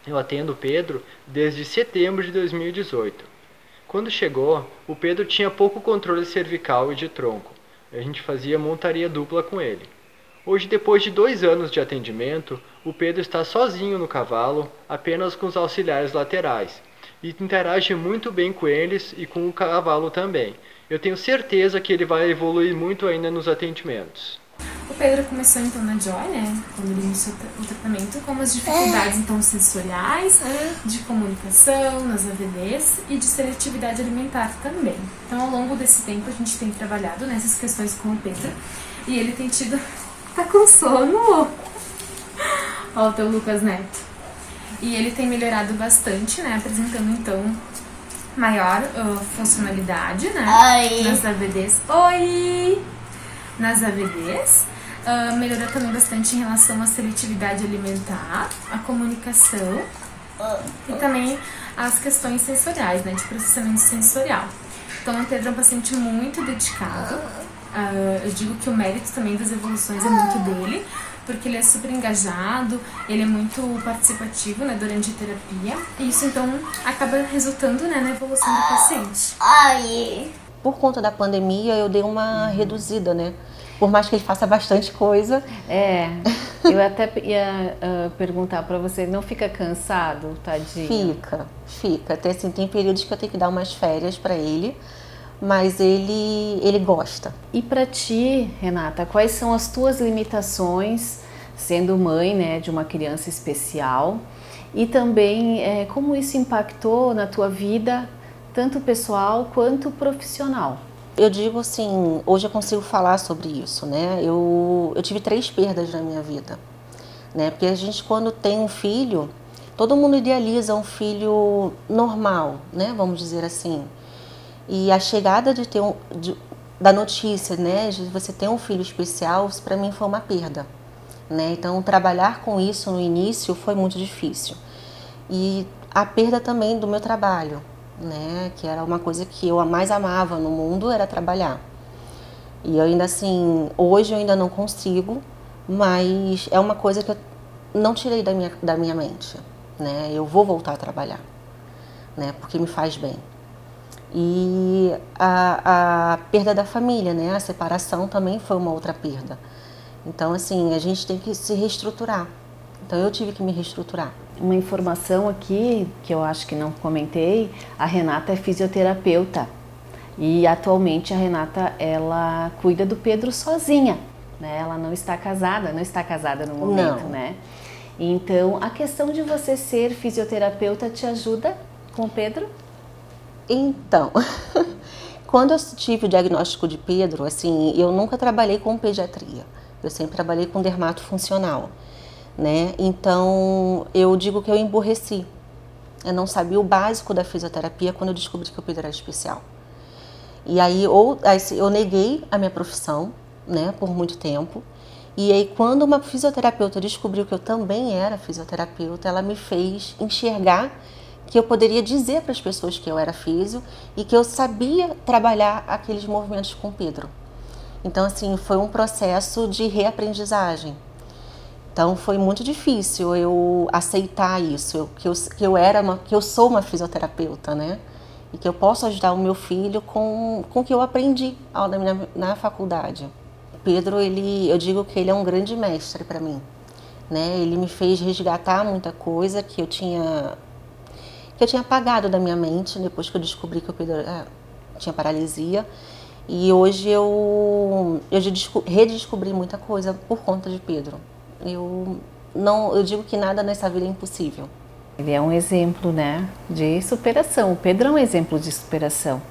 Eu 0.06 0.18
atendo 0.18 0.54
o 0.54 0.56
Pedro 0.56 1.04
desde 1.26 1.66
setembro 1.66 2.24
de 2.24 2.32
2018. 2.32 3.35
Quando 3.96 4.12
chegou, 4.12 4.70
o 4.90 4.94
Pedro 4.94 5.24
tinha 5.24 5.50
pouco 5.50 5.80
controle 5.80 6.26
cervical 6.26 6.92
e 6.92 6.96
de 6.96 7.08
tronco. 7.08 7.54
A 7.94 8.02
gente 8.02 8.22
fazia 8.22 8.60
montaria 8.60 9.08
dupla 9.08 9.42
com 9.42 9.62
ele. 9.62 9.88
Hoje, 10.46 10.68
depois 10.68 11.02
de 11.02 11.10
dois 11.10 11.46
anos 11.46 11.72
de 11.72 11.80
atendimento, 11.80 12.60
o 12.84 12.92
Pedro 12.92 13.22
está 13.22 13.46
sozinho 13.46 13.98
no 13.98 14.06
cavalo, 14.06 14.70
apenas 14.90 15.34
com 15.34 15.46
os 15.48 15.56
auxiliares 15.56 16.12
laterais, 16.12 16.84
e 17.24 17.30
interage 17.40 17.96
muito 17.96 18.34
bem 18.34 18.52
com 18.52 18.68
eles 18.68 19.16
e 19.18 19.26
com 19.26 19.48
o 19.48 19.54
cavalo 19.54 20.12
também. 20.12 20.56
Eu 20.90 21.00
tenho 21.00 21.16
certeza 21.16 21.80
que 21.80 21.94
ele 21.94 22.04
vai 22.04 22.30
evoluir 22.30 22.76
muito 22.76 23.08
ainda 23.08 23.32
nos 23.32 23.48
atendimentos. 23.48 24.42
O 24.90 24.94
Pedro 24.94 25.26
começou 25.26 25.62
então 25.62 25.84
na 25.84 25.98
Joy, 25.98 26.30
né? 26.30 26.64
Quando 26.76 26.92
ele 26.92 27.02
iniciou 27.02 27.36
o 27.60 27.66
tratamento, 27.66 28.22
com 28.22 28.40
as 28.40 28.54
dificuldades 28.54 29.18
então 29.18 29.42
sensoriais, 29.42 30.40
de 30.86 31.00
comunicação, 31.00 32.06
nas 32.08 32.26
AVDs 32.26 33.00
e 33.10 33.18
de 33.18 33.26
seletividade 33.26 34.02
alimentar 34.02 34.52
também. 34.62 34.96
Então 35.26 35.42
ao 35.42 35.50
longo 35.50 35.76
desse 35.76 36.04
tempo 36.04 36.30
a 36.30 36.34
gente 36.34 36.58
tem 36.58 36.72
trabalhado 36.72 37.26
nessas 37.26 37.56
questões 37.56 37.96
com 37.96 38.10
o 38.10 38.18
Pedro 38.18 38.52
e 39.08 39.18
ele 39.18 39.32
tem 39.32 39.50
tido. 39.50 39.80
tá 40.36 40.44
com 40.46 40.68
sono! 40.68 41.48
Ó, 42.96 43.10
o 43.10 43.14
teu 43.14 43.30
Lucas 43.30 43.62
Neto. 43.62 44.00
E 44.82 44.96
ele 44.96 45.12
tem 45.12 45.28
melhorado 45.28 45.74
bastante, 45.74 46.42
né? 46.42 46.58
Apresentando 46.58 47.10
então 47.12 47.44
maior 48.38 48.82
uh, 48.82 49.18
funcionalidade, 49.36 50.30
né? 50.30 50.46
Oi. 50.46 51.04
Nas 51.04 51.26
AVDs. 51.26 51.80
Oi! 51.90 52.82
Nas 53.60 53.84
AVDs. 53.84 54.66
Uh, 55.06 55.38
melhorou 55.38 55.68
também 55.68 55.92
bastante 55.92 56.36
em 56.36 56.40
relação 56.40 56.82
à 56.82 56.88
seletividade 56.88 57.64
alimentar, 57.64 58.50
à 58.72 58.80
comunicação 58.80 59.84
e 60.90 60.94
também 60.94 61.38
as 61.78 62.00
questões 62.00 62.42
sensoriais, 62.42 63.04
né, 63.06 63.14
de 63.14 63.24
processamento 63.24 63.82
sensorial. 63.82 64.48
Então, 65.02 65.22
o 65.22 65.26
Pedro 65.26 65.50
é 65.50 65.52
um 65.52 65.54
paciente 65.56 65.96
muito 65.96 66.44
dedicado. 66.44 67.16
Uh, 67.16 68.22
eu 68.24 68.32
digo 68.32 68.56
que 68.56 68.70
o 68.70 68.76
mérito 68.76 69.12
também 69.12 69.36
das 69.36 69.52
evoluções 69.52 70.04
é 70.04 70.10
muito 70.10 70.40
dele, 70.40 70.86
porque 71.26 71.50
ele 71.50 71.58
é 71.58 71.62
super 71.62 71.92
engajado, 71.92 72.80
ele 73.10 73.24
é 73.24 73.26
muito 73.26 73.62
participativo 73.84 74.64
né, 74.64 74.78
durante 74.80 75.12
a 75.12 75.14
terapia, 75.14 75.78
e 76.00 76.10
isso 76.10 76.26
então 76.26 76.60
acaba 76.86 77.18
resultando 77.18 77.84
né, 77.84 78.00
na 78.00 78.12
evolução 78.12 78.54
do 78.54 78.62
paciente. 78.62 79.36
Ai. 79.40 80.32
Por 80.66 80.80
conta 80.80 81.00
da 81.00 81.12
pandemia, 81.12 81.76
eu 81.76 81.88
dei 81.88 82.02
uma 82.02 82.48
reduzida, 82.48 83.14
né? 83.14 83.36
Por 83.78 83.92
mais 83.92 84.10
que 84.10 84.16
ele 84.16 84.24
faça 84.24 84.48
bastante 84.48 84.92
coisa. 84.92 85.44
É, 85.70 86.10
eu 86.64 86.82
até 86.82 87.08
ia 87.24 87.78
uh, 87.78 88.10
perguntar 88.18 88.64
para 88.64 88.80
você, 88.80 89.06
não 89.06 89.22
fica 89.22 89.48
cansado, 89.48 90.36
tadinho? 90.44 91.14
Fica, 91.14 91.46
fica. 91.68 92.16
Até 92.16 92.32
assim, 92.32 92.50
tem 92.50 92.68
períodos 92.68 93.04
que 93.04 93.14
eu 93.14 93.16
tenho 93.16 93.32
que 93.32 93.38
dar 93.38 93.50
umas 93.50 93.76
férias 93.76 94.18
para 94.18 94.34
ele, 94.34 94.76
mas 95.40 95.80
ele, 95.80 96.60
ele 96.64 96.80
gosta. 96.80 97.32
E 97.54 97.62
para 97.62 97.86
ti, 97.86 98.50
Renata, 98.60 99.06
quais 99.06 99.34
são 99.34 99.54
as 99.54 99.68
tuas 99.68 100.02
limitações, 100.02 101.20
sendo 101.56 101.96
mãe 101.96 102.34
né, 102.34 102.60
de 102.60 102.72
uma 102.72 102.84
criança 102.84 103.30
especial? 103.30 104.18
E 104.74 104.88
também 104.88 105.62
é, 105.62 105.86
como 105.86 106.16
isso 106.16 106.36
impactou 106.38 107.14
na 107.14 107.28
tua 107.28 107.50
vida, 107.50 108.10
tanto 108.56 108.80
pessoal 108.80 109.50
quanto 109.54 109.92
profissional? 109.92 110.78
Eu 111.18 111.30
digo 111.30 111.60
assim, 111.60 112.22
hoje 112.26 112.48
eu 112.48 112.50
consigo 112.50 112.82
falar 112.82 113.18
sobre 113.18 113.50
isso, 113.50 113.86
né? 113.86 114.20
Eu, 114.24 114.94
eu 114.96 115.04
tive 115.04 115.20
três 115.20 115.52
perdas 115.52 115.92
na 115.94 116.02
minha 116.02 116.22
vida, 116.22 116.58
né? 117.34 117.52
Porque 117.52 117.66
a 117.66 117.76
gente 117.76 118.04
quando 118.04 118.32
tem 118.32 118.58
um 118.58 118.68
filho, 118.68 119.30
todo 119.76 119.96
mundo 119.96 120.16
idealiza 120.16 120.74
um 120.74 120.84
filho 120.84 121.74
normal, 121.90 122.62
né? 122.72 122.94
Vamos 122.96 123.20
dizer 123.20 123.44
assim. 123.44 123.84
E 124.68 124.90
a 124.90 125.00
chegada 125.00 125.54
de 125.54 125.68
ter 125.68 125.82
um, 125.82 125.94
de, 126.16 126.36
da 126.80 126.94
notícia, 126.94 127.58
né? 127.58 127.90
De 127.90 128.06
você 128.06 128.32
ter 128.32 128.48
um 128.48 128.58
filho 128.58 128.82
especial, 128.82 129.50
para 129.64 129.76
mim 129.76 129.92
foi 129.92 130.08
uma 130.08 130.22
perda, 130.22 130.66
né? 131.30 131.52
Então 131.52 131.82
trabalhar 131.82 132.42
com 132.42 132.60
isso 132.60 132.90
no 132.90 133.02
início 133.02 133.54
foi 133.54 133.76
muito 133.76 133.98
difícil 133.98 134.56
e 135.30 135.66
a 135.94 136.06
perda 136.06 136.40
também 136.40 136.78
do 136.78 136.88
meu 136.88 137.00
trabalho, 137.00 137.62
né? 138.00 138.52
Que 138.56 138.68
era 138.68 138.84
uma 138.84 139.00
coisa 139.00 139.26
que 139.26 139.48
eu 139.48 139.64
mais 139.66 139.92
amava 139.92 140.38
no 140.38 140.50
mundo 140.50 140.92
era 140.92 141.08
trabalhar. 141.08 141.60
E 142.64 142.78
eu 142.78 142.84
ainda 142.84 143.06
assim, 143.06 143.70
hoje 143.78 144.14
eu 144.14 144.18
ainda 144.18 144.36
não 144.36 144.50
consigo, 144.50 145.22
mas 145.68 146.50
é 146.52 146.60
uma 146.60 146.76
coisa 146.76 147.04
que 147.04 147.12
eu 147.12 147.18
não 147.74 147.94
tirei 147.94 148.24
da 148.24 148.34
minha, 148.34 148.52
da 148.62 148.76
minha 148.76 148.96
mente, 148.96 149.38
né? 149.80 150.10
Eu 150.12 150.26
vou 150.26 150.46
voltar 150.46 150.74
a 150.74 150.78
trabalhar, 150.78 151.20
né? 152.18 152.34
Porque 152.40 152.58
me 152.58 152.68
faz 152.68 152.98
bem. 152.98 153.16
E 154.14 154.94
a, 155.20 156.14
a 156.14 156.18
perda 156.32 156.56
da 156.56 156.66
família, 156.66 157.14
né? 157.14 157.36
A 157.36 157.40
separação 157.40 158.08
também 158.08 158.40
foi 158.40 158.58
uma 158.58 158.72
outra 158.72 158.94
perda. 158.94 159.38
Então, 160.06 160.34
assim, 160.34 160.74
a 160.74 160.80
gente 160.80 161.06
tem 161.06 161.18
que 161.18 161.36
se 161.36 161.54
reestruturar. 161.54 162.28
Então, 162.86 162.98
eu 163.00 163.12
tive 163.12 163.32
que 163.32 163.44
me 163.44 163.52
reestruturar. 163.52 164.14
Uma 164.40 164.56
informação 164.56 165.30
aqui 165.30 165.88
que 166.04 166.14
eu 166.14 166.24
acho 166.24 166.46
que 166.46 166.56
não 166.56 166.72
comentei, 166.72 167.50
a 167.80 167.86
Renata 167.86 168.34
é 168.34 168.36
fisioterapeuta 168.36 169.48
e 170.18 170.46
atualmente 170.46 171.14
a 171.14 171.18
Renata 171.18 171.74
ela 171.80 172.52
cuida 172.62 172.86
do 172.86 172.96
Pedro 172.96 173.32
sozinha, 173.32 173.98
né? 174.40 174.58
Ela 174.60 174.78
não 174.78 174.92
está 174.92 175.16
casada, 175.18 175.72
não 175.72 175.82
está 175.82 176.04
casada 176.04 176.46
no 176.46 176.56
momento, 176.56 177.04
Não. 177.04 177.10
né? 177.10 177.36
Então 177.98 178.58
a 178.62 178.70
questão 178.70 179.12
de 179.12 179.22
você 179.22 179.56
ser 179.56 179.92
fisioterapeuta 179.92 180.90
te 180.90 181.06
ajuda 181.06 181.56
com 181.96 182.04
o 182.04 182.10
Pedro? 182.10 182.48
Então, 183.48 184.12
quando 185.28 185.52
eu 185.52 185.58
tive 185.58 186.08
o 186.08 186.10
diagnóstico 186.10 186.68
de 186.68 186.78
Pedro, 186.78 187.24
assim, 187.24 187.74
eu 187.78 187.92
nunca 187.92 188.18
trabalhei 188.18 188.60
com 188.60 188.78
pediatria. 188.78 189.46
Eu 189.84 189.90
sempre 189.90 190.16
trabalhei 190.16 190.48
com 190.48 190.62
dermato 190.62 191.02
funcional, 191.04 191.70
né? 192.38 192.74
Então, 192.78 193.88
eu 193.94 194.16
digo 194.16 194.42
que 194.42 194.52
eu 194.52 194.56
emburreci. 194.56 195.26
Eu 196.04 196.14
não 196.14 196.28
sabia 196.28 196.60
o 196.60 196.64
básico 196.64 197.14
da 197.14 197.24
fisioterapia 197.24 197.92
quando 197.92 198.10
eu 198.10 198.14
descobri 198.14 198.50
que 198.50 198.60
o 198.60 198.62
Pedro 198.62 198.82
era 198.82 198.90
especial. 198.90 199.42
E 200.46 200.60
aí 200.60 200.88
ou 200.88 201.18
eu 201.52 201.70
neguei 201.72 202.24
a 202.30 202.38
minha 202.38 202.52
profissão, 202.52 203.12
né, 203.48 203.74
por 203.80 203.90
muito 203.90 204.18
tempo. 204.18 204.62
E 205.18 205.32
aí 205.32 205.52
quando 205.58 205.82
uma 205.82 206.00
fisioterapeuta 206.02 206.80
descobriu 206.80 207.26
que 207.26 207.34
eu 207.34 207.40
também 207.40 207.98
era 207.98 208.18
fisioterapeuta, 208.18 209.08
ela 209.08 209.24
me 209.24 209.36
fez 209.36 209.96
enxergar 210.00 210.72
que 211.26 211.40
eu 211.40 211.44
poderia 211.44 211.82
dizer 211.82 212.22
para 212.22 212.32
as 212.32 212.40
pessoas 212.40 212.78
que 212.78 212.88
eu 212.90 213.00
era 213.00 213.12
físio 213.12 213.64
e 213.98 214.04
que 214.04 214.16
eu 214.16 214.24
sabia 214.24 214.96
trabalhar 215.06 215.64
aqueles 215.68 216.06
movimentos 216.06 216.54
com 216.54 216.72
Pedro. 216.72 217.10
Então 217.84 218.06
assim, 218.06 218.38
foi 218.38 218.58
um 218.58 218.68
processo 218.68 219.48
de 219.48 219.66
reaprendizagem. 219.66 220.76
Então 221.76 221.98
foi 221.98 222.18
muito 222.18 222.42
difícil 222.42 223.14
eu 223.18 223.68
aceitar 223.74 224.42
isso, 224.42 224.90
que 224.96 225.10
eu, 225.10 225.14
que 225.14 225.44
eu 225.44 225.58
era 225.58 225.82
uma, 225.82 225.98
que 225.98 226.16
eu 226.16 226.22
sou 226.22 226.48
uma 226.48 226.62
fisioterapeuta, 226.62 227.54
né? 227.54 227.78
e 228.32 228.38
que 228.38 228.48
eu 228.48 228.54
posso 228.54 228.86
ajudar 228.86 229.12
o 229.12 229.18
meu 229.18 229.36
filho 229.36 229.82
com, 229.82 230.46
com 230.50 230.62
o 230.62 230.64
que 230.64 230.74
eu 230.74 230.80
aprendi 230.80 231.36
na, 231.54 231.78
minha, 231.78 232.10
na 232.16 232.36
faculdade. 232.38 233.10
Pedro, 233.62 234.00
ele, 234.00 234.50
eu 234.50 234.58
digo 234.58 234.86
que 234.86 234.98
ele 234.98 235.10
é 235.10 235.14
um 235.14 235.24
grande 235.26 235.54
mestre 235.54 236.06
para 236.06 236.22
mim. 236.22 236.42
Né? 237.10 237.40
Ele 237.40 237.58
me 237.58 237.68
fez 237.68 238.00
resgatar 238.00 238.64
muita 238.64 238.94
coisa 238.94 239.44
que 239.44 239.62
eu 239.62 239.68
tinha 239.68 240.38
que 241.38 241.44
eu 241.44 241.48
tinha 241.48 241.62
apagado 241.62 242.08
da 242.08 242.18
minha 242.18 242.38
mente 242.38 242.80
depois 242.80 243.10
que 243.10 243.18
eu 243.18 243.20
descobri 243.20 243.60
que 243.60 243.70
o 243.70 243.74
Pedro 243.74 243.98
é, 243.98 244.26
tinha 244.80 244.94
paralisia. 244.94 245.68
E 246.26 246.54
hoje 246.54 246.88
eu, 246.88 248.00
eu 248.10 248.22
redescobri 248.66 249.34
muita 249.34 249.58
coisa 249.58 249.94
por 250.08 250.20
conta 250.20 250.50
de 250.50 250.60
Pedro. 250.60 250.98
Eu 251.46 251.98
não, 252.36 252.76
eu 252.76 252.84
digo 252.84 253.04
que 253.04 253.16
nada 253.16 253.42
nessa 253.44 253.70
vida 253.70 253.86
é 253.86 253.90
impossível. 253.90 254.50
Ele 254.98 255.12
é 255.12 255.22
um 255.22 255.32
exemplo, 255.32 255.92
né, 255.92 256.28
de 256.50 256.82
superação. 256.82 257.54
O 257.54 257.56
Pedro 257.56 257.90
é 257.90 257.92
um 257.92 257.98
exemplo 257.98 258.40
de 258.40 258.52
superação. 258.52 259.22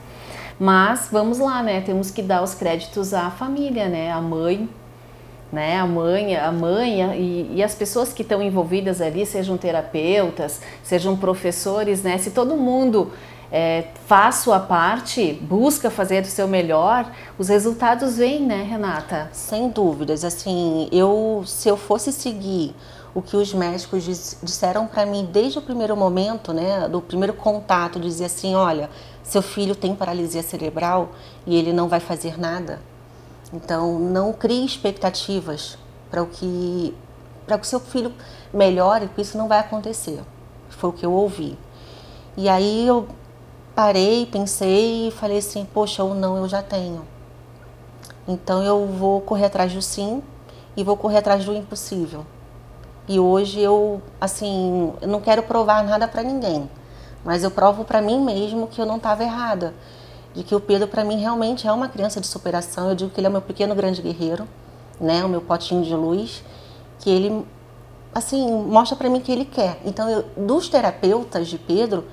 Mas 0.58 1.08
vamos 1.10 1.38
lá, 1.38 1.62
né? 1.62 1.80
Temos 1.80 2.10
que 2.10 2.22
dar 2.22 2.42
os 2.42 2.54
créditos 2.54 3.12
à 3.12 3.30
família, 3.30 3.88
né? 3.88 4.12
A 4.12 4.20
mãe, 4.20 4.68
né? 5.52 5.78
A 5.78 5.86
mãe, 5.86 6.36
a 6.36 6.52
mãe 6.52 7.02
e, 7.16 7.56
e 7.56 7.62
as 7.62 7.74
pessoas 7.74 8.12
que 8.12 8.22
estão 8.22 8.40
envolvidas 8.40 9.00
ali, 9.00 9.26
sejam 9.26 9.56
terapeutas, 9.56 10.60
sejam 10.82 11.16
professores, 11.16 12.02
né? 12.02 12.18
Se 12.18 12.30
todo 12.30 12.56
mundo 12.56 13.10
é, 13.56 13.84
faz 14.08 14.38
sua 14.38 14.58
parte, 14.58 15.32
busca 15.34 15.88
fazer 15.88 16.24
o 16.24 16.26
seu 16.26 16.48
melhor, 16.48 17.08
os 17.38 17.46
resultados 17.46 18.16
vêm, 18.16 18.40
né, 18.40 18.64
Renata? 18.64 19.28
Sem 19.32 19.68
dúvidas. 19.68 20.24
Assim, 20.24 20.88
eu 20.90 21.44
se 21.46 21.68
eu 21.68 21.76
fosse 21.76 22.10
seguir 22.10 22.74
o 23.14 23.22
que 23.22 23.36
os 23.36 23.54
médicos 23.54 24.36
disseram 24.42 24.88
para 24.88 25.06
mim 25.06 25.28
desde 25.32 25.60
o 25.60 25.62
primeiro 25.62 25.96
momento, 25.96 26.52
né, 26.52 26.88
do 26.88 27.00
primeiro 27.00 27.32
contato, 27.32 28.00
dizia 28.00 28.26
assim, 28.26 28.56
olha, 28.56 28.90
seu 29.22 29.40
filho 29.40 29.76
tem 29.76 29.94
paralisia 29.94 30.42
cerebral 30.42 31.10
e 31.46 31.54
ele 31.54 31.72
não 31.72 31.88
vai 31.88 32.00
fazer 32.00 32.36
nada. 32.36 32.80
Então, 33.52 34.00
não 34.00 34.32
crie 34.32 34.66
expectativas 34.66 35.78
para 36.10 36.20
o 36.20 36.26
que 36.26 36.92
para 37.46 37.56
que 37.56 37.68
seu 37.68 37.78
filho 37.78 38.12
melhore, 38.52 39.06
porque 39.06 39.20
isso 39.20 39.38
não 39.38 39.46
vai 39.46 39.60
acontecer. 39.60 40.20
Foi 40.70 40.90
o 40.90 40.92
que 40.92 41.06
eu 41.06 41.12
ouvi. 41.12 41.56
E 42.36 42.48
aí 42.48 42.84
eu 42.88 43.06
parei, 43.74 44.26
pensei 44.26 45.08
e 45.08 45.10
falei 45.10 45.38
assim, 45.38 45.66
poxa, 45.72 46.02
ou 46.02 46.14
não, 46.14 46.36
eu 46.36 46.48
já 46.48 46.62
tenho. 46.62 47.04
Então 48.26 48.62
eu 48.62 48.86
vou 48.86 49.20
correr 49.20 49.46
atrás 49.46 49.72
do 49.72 49.82
sim 49.82 50.22
e 50.76 50.84
vou 50.84 50.96
correr 50.96 51.18
atrás 51.18 51.44
do 51.44 51.52
impossível. 51.52 52.24
E 53.06 53.20
hoje 53.20 53.60
eu, 53.60 54.00
assim, 54.20 54.92
eu 55.00 55.08
não 55.08 55.20
quero 55.20 55.42
provar 55.42 55.84
nada 55.84 56.08
para 56.08 56.22
ninguém, 56.22 56.70
mas 57.24 57.44
eu 57.44 57.50
provo 57.50 57.84
para 57.84 58.00
mim 58.00 58.18
mesmo 58.24 58.66
que 58.66 58.80
eu 58.80 58.86
não 58.86 58.96
estava 58.96 59.22
errada, 59.22 59.74
de 60.32 60.42
que 60.42 60.54
o 60.54 60.60
Pedro 60.60 60.88
para 60.88 61.04
mim 61.04 61.18
realmente 61.18 61.66
é 61.66 61.72
uma 61.72 61.88
criança 61.88 62.20
de 62.20 62.26
superação. 62.26 62.88
Eu 62.88 62.94
digo 62.94 63.10
que 63.10 63.20
ele 63.20 63.26
é 63.26 63.30
meu 63.30 63.42
pequeno 63.42 63.74
grande 63.74 64.00
guerreiro, 64.00 64.48
né, 64.98 65.24
o 65.24 65.28
meu 65.28 65.42
potinho 65.42 65.84
de 65.84 65.94
luz, 65.94 66.42
que 66.98 67.10
ele 67.10 67.44
assim, 68.14 68.48
mostra 68.48 68.96
para 68.96 69.10
mim 69.10 69.20
que 69.20 69.32
ele 69.32 69.44
quer. 69.44 69.80
Então, 69.84 70.08
eu, 70.08 70.24
dos 70.36 70.68
terapeutas 70.68 71.48
de 71.48 71.58
Pedro, 71.58 72.04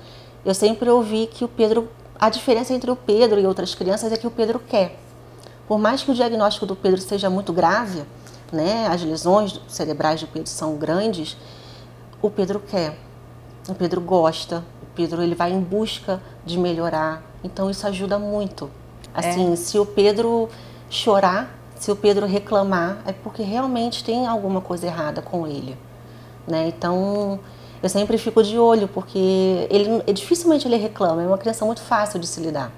eu 0.44 0.54
sempre 0.54 0.88
ouvi 0.90 1.26
que 1.26 1.44
o 1.44 1.48
Pedro, 1.48 1.88
a 2.18 2.28
diferença 2.28 2.72
entre 2.72 2.90
o 2.90 2.96
Pedro 2.96 3.38
e 3.40 3.46
outras 3.46 3.74
crianças 3.74 4.12
é 4.12 4.16
que 4.16 4.26
o 4.26 4.30
Pedro 4.30 4.58
quer. 4.58 4.98
Por 5.68 5.78
mais 5.78 6.02
que 6.02 6.10
o 6.10 6.14
diagnóstico 6.14 6.66
do 6.66 6.74
Pedro 6.74 7.00
seja 7.00 7.30
muito 7.30 7.52
grave, 7.52 8.02
né, 8.52 8.86
as 8.88 9.02
lesões 9.02 9.60
cerebrais 9.68 10.20
do 10.20 10.26
Pedro 10.26 10.48
são 10.48 10.76
grandes, 10.76 11.36
o 12.20 12.30
Pedro 12.30 12.60
quer, 12.60 12.98
o 13.68 13.74
Pedro 13.74 14.00
gosta, 14.00 14.64
o 14.82 14.86
Pedro 14.94 15.22
ele 15.22 15.34
vai 15.34 15.52
em 15.52 15.60
busca 15.60 16.20
de 16.44 16.58
melhorar. 16.58 17.22
Então 17.42 17.70
isso 17.70 17.86
ajuda 17.86 18.18
muito. 18.18 18.70
Assim, 19.14 19.52
é. 19.52 19.56
se 19.56 19.78
o 19.78 19.86
Pedro 19.86 20.48
chorar, 20.90 21.56
se 21.76 21.90
o 21.90 21.96
Pedro 21.96 22.26
reclamar, 22.26 22.98
é 23.06 23.12
porque 23.12 23.42
realmente 23.42 24.04
tem 24.04 24.26
alguma 24.26 24.60
coisa 24.60 24.86
errada 24.86 25.20
com 25.22 25.46
ele, 25.46 25.76
né? 26.46 26.68
Então 26.68 27.40
eu 27.82 27.88
sempre 27.88 28.16
fico 28.16 28.42
de 28.42 28.58
olho 28.58 28.86
porque 28.86 29.66
ele 29.68 30.02
dificilmente 30.12 30.68
ele 30.68 30.76
reclama. 30.76 31.22
É 31.22 31.26
uma 31.26 31.38
criança 31.38 31.64
muito 31.64 31.80
fácil 31.80 32.20
de 32.20 32.26
se 32.26 32.40
lidar. 32.40 32.70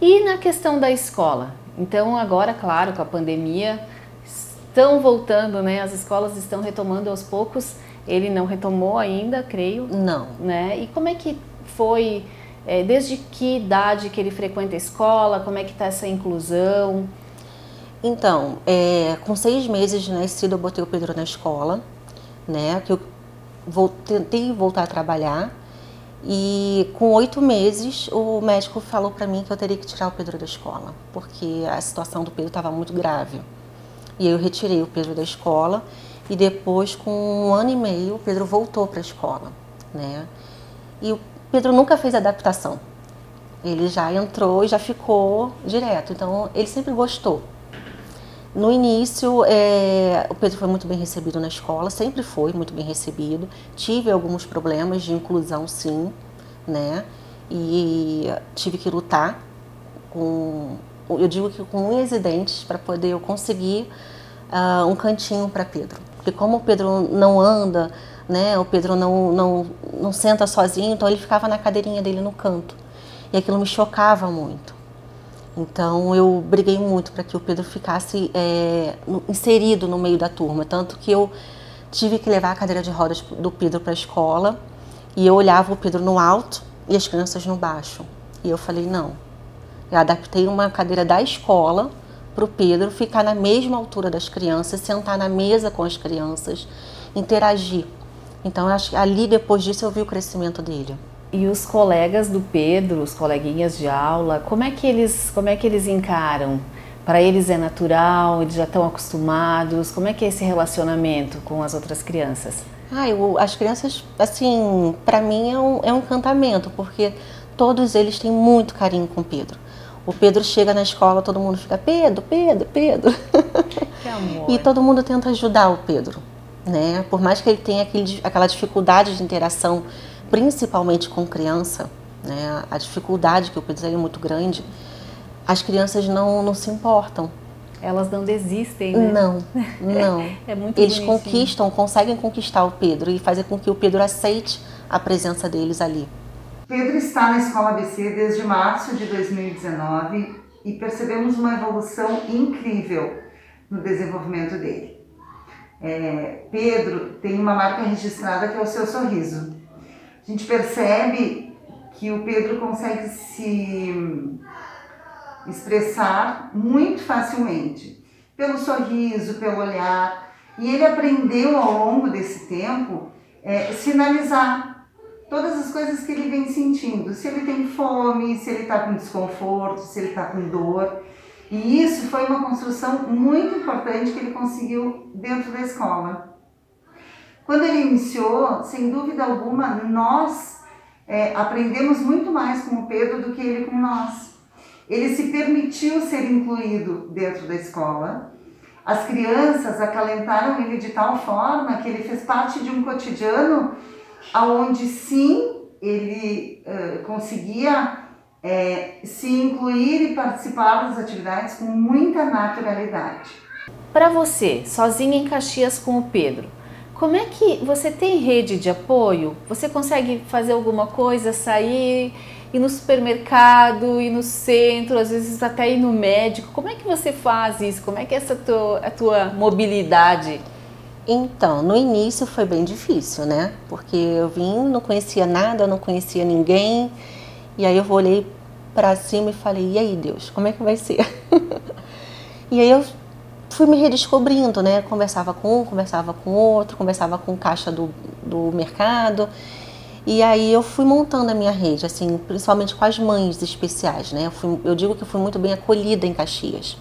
E 0.00 0.24
na 0.24 0.36
questão 0.36 0.80
da 0.80 0.90
escola? 0.90 1.54
Então 1.78 2.16
agora, 2.16 2.52
claro, 2.52 2.92
com 2.92 3.02
a 3.02 3.04
pandemia 3.04 3.80
estão 4.24 5.00
voltando, 5.00 5.62
né? 5.62 5.80
As 5.80 5.92
escolas 5.92 6.36
estão 6.36 6.60
retomando 6.60 7.08
aos 7.08 7.22
poucos. 7.22 7.74
Ele 8.06 8.28
não 8.28 8.46
retomou 8.46 8.98
ainda, 8.98 9.42
creio. 9.42 9.86
Não. 9.86 10.26
Né? 10.40 10.78
E 10.80 10.86
como 10.88 11.08
é 11.08 11.14
que 11.14 11.38
foi? 11.76 12.24
É, 12.66 12.82
desde 12.82 13.16
que 13.16 13.56
idade 13.56 14.10
que 14.10 14.20
ele 14.20 14.30
frequenta 14.30 14.74
a 14.74 14.76
escola? 14.76 15.40
Como 15.40 15.56
é 15.56 15.64
que 15.64 15.72
está 15.72 15.86
essa 15.86 16.06
inclusão? 16.06 17.08
Então, 18.02 18.58
é, 18.66 19.16
com 19.24 19.34
seis 19.34 19.66
meses 19.66 20.02
de 20.02 20.12
nascido, 20.12 20.52
eu 20.52 20.58
botei 20.58 20.82
o 20.82 20.86
Pedro 20.86 21.14
na 21.16 21.22
escola, 21.22 21.80
né? 22.46 22.80
Que 22.84 22.92
eu 22.92 23.00
tentei 24.04 24.52
voltar 24.52 24.84
a 24.84 24.86
trabalhar. 24.86 25.52
E 26.24 26.90
com 26.98 27.12
oito 27.12 27.40
meses, 27.40 28.08
o 28.10 28.40
médico 28.40 28.80
falou 28.80 29.12
para 29.12 29.26
mim 29.26 29.44
que 29.44 29.52
eu 29.52 29.56
teria 29.56 29.76
que 29.76 29.86
tirar 29.86 30.08
o 30.08 30.10
Pedro 30.10 30.36
da 30.36 30.44
escola, 30.44 30.92
porque 31.12 31.64
a 31.70 31.80
situação 31.80 32.24
do 32.24 32.30
Pedro 32.30 32.48
estava 32.48 32.70
muito 32.70 32.92
grave. 32.92 33.40
E 34.18 34.28
eu 34.28 34.36
retirei 34.36 34.82
o 34.82 34.86
Pedro 34.86 35.14
da 35.14 35.22
escola 35.22 35.84
e 36.28 36.36
depois, 36.36 36.94
com 36.94 37.48
um 37.48 37.54
ano 37.54 37.70
e 37.70 37.76
meio, 37.76 38.16
o 38.16 38.18
Pedro 38.18 38.44
voltou 38.44 38.86
para 38.86 38.98
a 38.98 39.00
escola, 39.00 39.52
né? 39.94 40.26
E 41.00 41.12
o 41.12 41.20
Pedro 41.50 41.72
nunca 41.72 41.96
fez 41.96 42.14
adaptação. 42.14 42.80
Ele 43.64 43.88
já 43.88 44.12
entrou 44.12 44.64
e 44.64 44.68
já 44.68 44.78
ficou 44.78 45.52
direto. 45.64 46.12
Então, 46.12 46.50
ele 46.54 46.66
sempre 46.66 46.92
gostou. 46.92 47.42
No 48.54 48.72
início, 48.72 49.44
é, 49.44 50.26
o 50.30 50.34
Pedro 50.34 50.58
foi 50.58 50.68
muito 50.68 50.86
bem 50.86 50.98
recebido 50.98 51.38
na 51.38 51.48
escola, 51.48 51.90
sempre 51.90 52.22
foi 52.22 52.52
muito 52.52 52.72
bem 52.72 52.84
recebido. 52.84 53.48
Tive 53.76 54.10
alguns 54.10 54.46
problemas 54.46 55.02
de 55.02 55.12
inclusão, 55.12 55.68
sim, 55.68 56.12
né? 56.66 57.04
E 57.50 58.30
tive 58.54 58.78
que 58.78 58.90
lutar 58.90 59.38
com 60.10 60.76
eu 61.10 61.26
digo 61.26 61.48
que 61.48 61.64
com 61.64 61.88
unhas 61.88 62.12
e 62.12 62.18
dentes 62.18 62.64
para 62.64 62.76
poder 62.76 63.08
eu 63.08 63.20
conseguir 63.20 63.88
uh, 64.52 64.86
um 64.86 64.94
cantinho 64.94 65.48
para 65.48 65.64
Pedro. 65.64 66.00
Porque 66.16 66.32
como 66.32 66.58
o 66.58 66.60
Pedro 66.60 67.08
não 67.10 67.40
anda, 67.40 67.90
né, 68.28 68.58
o 68.58 68.64
Pedro 68.64 68.94
não, 68.94 69.32
não, 69.32 69.66
não 69.98 70.12
senta 70.12 70.46
sozinho, 70.46 70.92
então 70.92 71.08
ele 71.08 71.16
ficava 71.16 71.48
na 71.48 71.56
cadeirinha 71.56 72.02
dele 72.02 72.20
no 72.20 72.32
canto. 72.32 72.74
E 73.32 73.38
aquilo 73.38 73.58
me 73.58 73.66
chocava 73.66 74.30
muito. 74.30 74.74
Então 75.58 76.14
eu 76.14 76.40
briguei 76.46 76.78
muito 76.78 77.10
para 77.10 77.24
que 77.24 77.36
o 77.36 77.40
Pedro 77.40 77.64
ficasse 77.64 78.30
é, 78.32 78.94
inserido 79.28 79.88
no 79.88 79.98
meio 79.98 80.16
da 80.16 80.28
turma, 80.28 80.64
tanto 80.64 80.96
que 80.98 81.10
eu 81.10 81.30
tive 81.90 82.20
que 82.20 82.30
levar 82.30 82.52
a 82.52 82.54
cadeira 82.54 82.80
de 82.80 82.90
rodas 82.90 83.22
do 83.22 83.50
Pedro 83.50 83.80
para 83.80 83.90
a 83.90 83.94
escola 83.94 84.60
e 85.16 85.26
eu 85.26 85.34
olhava 85.34 85.72
o 85.72 85.76
Pedro 85.76 86.00
no 86.00 86.16
alto 86.16 86.62
e 86.88 86.94
as 86.94 87.08
crianças 87.08 87.44
no 87.44 87.56
baixo. 87.56 88.04
E 88.44 88.50
eu 88.50 88.56
falei: 88.56 88.86
não, 88.86 89.12
eu 89.90 89.98
adaptei 89.98 90.46
uma 90.46 90.70
cadeira 90.70 91.04
da 91.04 91.20
escola 91.20 91.90
para 92.36 92.44
o 92.44 92.48
Pedro 92.48 92.88
ficar 92.92 93.24
na 93.24 93.34
mesma 93.34 93.76
altura 93.76 94.08
das 94.08 94.28
crianças, 94.28 94.80
sentar 94.80 95.18
na 95.18 95.28
mesa 95.28 95.72
com 95.72 95.82
as 95.82 95.96
crianças, 95.96 96.68
interagir. 97.16 97.84
Então, 98.44 98.68
acho 98.68 98.90
que 98.90 98.96
ali 98.96 99.26
depois 99.26 99.64
disso 99.64 99.84
eu 99.84 99.90
vi 99.90 100.00
o 100.00 100.06
crescimento 100.06 100.62
dele. 100.62 100.96
E 101.30 101.46
os 101.46 101.66
colegas 101.66 102.28
do 102.28 102.40
Pedro, 102.40 103.02
os 103.02 103.12
coleguinhas 103.12 103.76
de 103.76 103.86
aula, 103.86 104.42
como 104.46 104.64
é 104.64 104.70
que 104.70 104.86
eles, 104.86 105.30
como 105.34 105.48
é 105.48 105.56
que 105.56 105.66
eles 105.66 105.86
encaram? 105.86 106.58
Para 107.04 107.20
eles 107.20 107.50
é 107.50 107.56
natural, 107.58 108.42
eles 108.42 108.54
já 108.54 108.64
estão 108.64 108.86
acostumados? 108.86 109.90
Como 109.90 110.08
é 110.08 110.12
que 110.14 110.24
é 110.24 110.28
esse 110.28 110.44
relacionamento 110.44 111.38
com 111.44 111.62
as 111.62 111.74
outras 111.74 112.02
crianças? 112.02 112.62
Ah, 112.90 113.08
eu, 113.08 113.38
as 113.38 113.54
crianças, 113.54 114.04
assim, 114.18 114.94
para 115.04 115.20
mim 115.20 115.52
é 115.52 115.58
um, 115.58 115.80
é 115.82 115.92
um 115.92 115.98
encantamento, 115.98 116.70
porque 116.70 117.12
todos 117.56 117.94
eles 117.94 118.18
têm 118.18 118.30
muito 118.30 118.74
carinho 118.74 119.06
com 119.06 119.20
o 119.20 119.24
Pedro. 119.24 119.58
O 120.06 120.12
Pedro 120.12 120.42
chega 120.42 120.72
na 120.72 120.82
escola, 120.82 121.20
todo 121.20 121.38
mundo 121.38 121.58
fica 121.58 121.76
Pedro, 121.76 122.22
Pedro, 122.22 122.66
Pedro. 122.72 123.14
Que 124.00 124.08
amor. 124.08 124.48
e 124.48 124.58
todo 124.58 124.80
mundo 124.80 125.02
tenta 125.02 125.28
ajudar 125.30 125.70
o 125.70 125.78
Pedro, 125.78 126.22
né? 126.64 127.04
Por 127.10 127.20
mais 127.20 127.40
que 127.40 127.50
ele 127.50 127.58
tenha 127.58 127.82
aquele, 127.82 128.20
aquela 128.22 128.46
dificuldade 128.46 129.16
de 129.16 129.22
interação, 129.22 129.82
principalmente 130.30 131.08
com 131.08 131.26
criança, 131.26 131.90
né? 132.24 132.62
A 132.70 132.78
dificuldade 132.78 133.50
que 133.50 133.58
o 133.58 133.62
Pedro 133.62 133.82
tem 133.82 133.94
é 133.94 133.96
muito 133.96 134.18
grande. 134.20 134.64
as 135.46 135.62
crianças 135.62 136.06
não, 136.08 136.42
não 136.42 136.54
se 136.54 136.70
importam. 136.70 137.30
Elas 137.80 138.10
não 138.10 138.24
desistem, 138.24 138.96
né? 138.96 139.12
Não, 139.12 139.38
não. 139.80 140.20
É 140.46 140.54
muito 140.54 140.78
Eles 140.78 140.98
bonitinho. 140.98 141.06
conquistam, 141.06 141.70
conseguem 141.70 142.16
conquistar 142.16 142.64
o 142.64 142.72
Pedro 142.72 143.10
e 143.10 143.18
fazer 143.18 143.44
com 143.44 143.58
que 143.58 143.70
o 143.70 143.74
Pedro 143.74 144.02
aceite 144.02 144.60
a 144.90 144.98
presença 144.98 145.48
deles 145.48 145.80
ali. 145.80 146.08
Pedro 146.66 146.96
está 146.98 147.30
na 147.30 147.38
Escola 147.38 147.70
ABC 147.70 148.10
desde 148.10 148.42
março 148.42 148.94
de 148.96 149.06
2019 149.06 150.40
e 150.64 150.72
percebemos 150.74 151.38
uma 151.38 151.54
evolução 151.54 152.20
incrível 152.28 153.22
no 153.70 153.80
desenvolvimento 153.80 154.58
dele. 154.58 154.98
É, 155.80 156.46
Pedro 156.50 157.14
tem 157.22 157.38
uma 157.38 157.54
marca 157.54 157.82
registrada 157.84 158.48
que 158.48 158.58
é 158.58 158.60
o 158.60 158.66
seu 158.66 158.86
sorriso. 158.86 159.56
A 160.28 160.30
gente 160.30 160.44
percebe 160.44 161.56
que 161.94 162.10
o 162.10 162.22
Pedro 162.22 162.60
consegue 162.60 163.08
se 163.08 164.20
expressar 165.46 166.50
muito 166.52 167.02
facilmente 167.02 168.04
pelo 168.36 168.58
sorriso, 168.58 169.40
pelo 169.40 169.56
olhar. 169.56 170.34
E 170.58 170.68
ele 170.68 170.84
aprendeu 170.84 171.56
ao 171.56 171.72
longo 171.72 172.10
desse 172.10 172.46
tempo 172.46 173.10
é, 173.42 173.72
sinalizar 173.72 174.86
todas 175.30 175.60
as 175.60 175.72
coisas 175.72 176.04
que 176.04 176.12
ele 176.12 176.28
vem 176.28 176.46
sentindo. 176.46 177.14
Se 177.14 177.26
ele 177.28 177.46
tem 177.46 177.66
fome, 177.66 178.36
se 178.36 178.50
ele 178.50 178.62
está 178.64 178.80
com 178.80 178.96
desconforto, 178.96 179.80
se 179.80 179.98
ele 179.98 180.08
está 180.08 180.26
com 180.26 180.46
dor. 180.50 181.04
E 181.50 181.82
isso 181.82 182.06
foi 182.08 182.26
uma 182.26 182.44
construção 182.44 183.04
muito 183.04 183.60
importante 183.60 184.12
que 184.12 184.18
ele 184.18 184.32
conseguiu 184.32 185.10
dentro 185.14 185.50
da 185.52 185.62
escola. 185.62 186.27
Quando 187.48 187.64
ele 187.64 187.80
iniciou, 187.80 188.62
sem 188.62 188.90
dúvida 188.90 189.24
alguma, 189.24 189.76
nós 189.76 190.62
é, 191.06 191.34
aprendemos 191.34 191.98
muito 192.00 192.30
mais 192.30 192.64
com 192.64 192.80
o 192.80 192.86
Pedro 192.86 193.22
do 193.22 193.32
que 193.32 193.40
ele 193.40 193.64
com 193.64 193.74
nós. 193.74 194.34
Ele 194.86 195.16
se 195.16 195.32
permitiu 195.32 196.02
ser 196.02 196.30
incluído 196.30 197.08
dentro 197.08 197.48
da 197.48 197.54
escola. 197.54 198.34
As 198.84 199.06
crianças 199.06 199.80
acalentaram 199.80 200.60
ele 200.60 200.76
de 200.76 200.90
tal 200.90 201.18
forma 201.20 201.78
que 201.78 201.88
ele 201.88 202.02
fez 202.02 202.20
parte 202.20 202.60
de 202.60 202.68
um 202.68 202.82
cotidiano 202.82 203.76
aonde 204.34 204.84
sim 204.84 205.70
ele 205.80 206.62
uh, 206.66 207.02
conseguia 207.04 208.10
é, 208.42 209.00
se 209.04 209.26
incluir 209.26 210.10
e 210.10 210.14
participar 210.14 210.88
das 210.88 210.98
atividades 210.98 211.54
com 211.54 211.64
muita 211.64 212.26
naturalidade. 212.26 213.30
Para 213.90 214.10
você, 214.10 214.64
sozinha 214.66 215.16
em 215.16 215.26
Caxias 215.26 215.78
com 215.78 215.98
o 215.98 216.02
Pedro, 216.10 216.57
como 216.98 217.14
é 217.14 217.26
que 217.26 217.58
você 217.64 217.92
tem 217.92 218.18
rede 218.18 218.58
de 218.58 218.68
apoio? 218.68 219.36
Você 219.48 219.68
consegue 219.68 220.20
fazer 220.26 220.52
alguma 220.52 220.88
coisa, 220.88 221.32
sair, 221.32 222.12
ir 222.52 222.58
no 222.58 222.68
supermercado, 222.68 224.00
ir 224.00 224.10
no 224.10 224.22
centro, 224.22 224.98
às 224.98 225.10
vezes 225.10 225.40
até 225.40 225.70
ir 225.70 225.78
no 225.78 225.92
médico? 225.92 226.48
Como 226.52 226.68
é 226.68 226.74
que 226.74 226.84
você 226.84 227.12
faz 227.12 227.60
isso? 227.60 227.82
Como 227.82 227.98
é 227.98 228.04
que 228.04 228.14
é 228.14 228.18
essa 228.18 228.34
tua, 228.34 228.78
a 228.78 228.90
tua 228.90 229.26
mobilidade? 229.26 230.40
Então, 231.06 231.62
no 231.62 231.76
início 231.76 232.26
foi 232.26 232.44
bem 232.44 232.64
difícil, 232.64 233.24
né? 233.24 233.52
Porque 233.68 233.96
eu 233.96 234.28
vim, 234.28 234.58
não 234.64 234.80
conhecia 234.80 235.24
nada, 235.24 235.68
não 235.68 235.78
conhecia 235.78 236.24
ninguém. 236.24 236.90
E 237.56 237.64
aí 237.64 237.76
eu 237.76 237.86
olhei 237.88 238.26
para 238.74 238.96
cima 238.96 239.30
e 239.30 239.32
falei: 239.32 239.72
"E 239.74 239.78
aí, 239.78 239.96
Deus, 239.96 240.30
como 240.30 240.48
é 240.48 240.52
que 240.52 240.62
vai 240.62 240.76
ser?" 240.76 240.98
e 242.50 242.60
aí 242.60 242.70
eu 242.70 242.84
fui 243.50 243.66
me 243.66 243.76
redescobrindo, 243.76 244.62
né? 244.62 244.82
Conversava 244.82 245.32
com 245.34 245.62
um, 245.62 245.64
conversava 245.64 246.12
com 246.12 246.30
outro, 246.30 246.76
conversava 246.76 247.18
com 247.18 247.36
caixa 247.36 247.70
do, 247.70 247.90
do 248.22 248.50
mercado. 248.52 249.28
E 250.06 250.22
aí 250.22 250.52
eu 250.52 250.62
fui 250.62 250.84
montando 250.84 251.30
a 251.30 251.34
minha 251.34 251.50
rede, 251.50 251.84
assim, 251.84 252.18
principalmente 252.26 252.74
com 252.74 252.84
as 252.84 252.98
mães 252.98 253.42
especiais, 253.42 254.12
né? 254.12 254.26
Eu, 254.26 254.30
fui, 254.30 254.58
eu 254.64 254.74
digo 254.74 254.94
que 254.94 255.04
fui 255.04 255.20
muito 255.20 255.38
bem 255.38 255.52
acolhida 255.52 256.06
em 256.06 256.14
Caxias. 256.14 256.76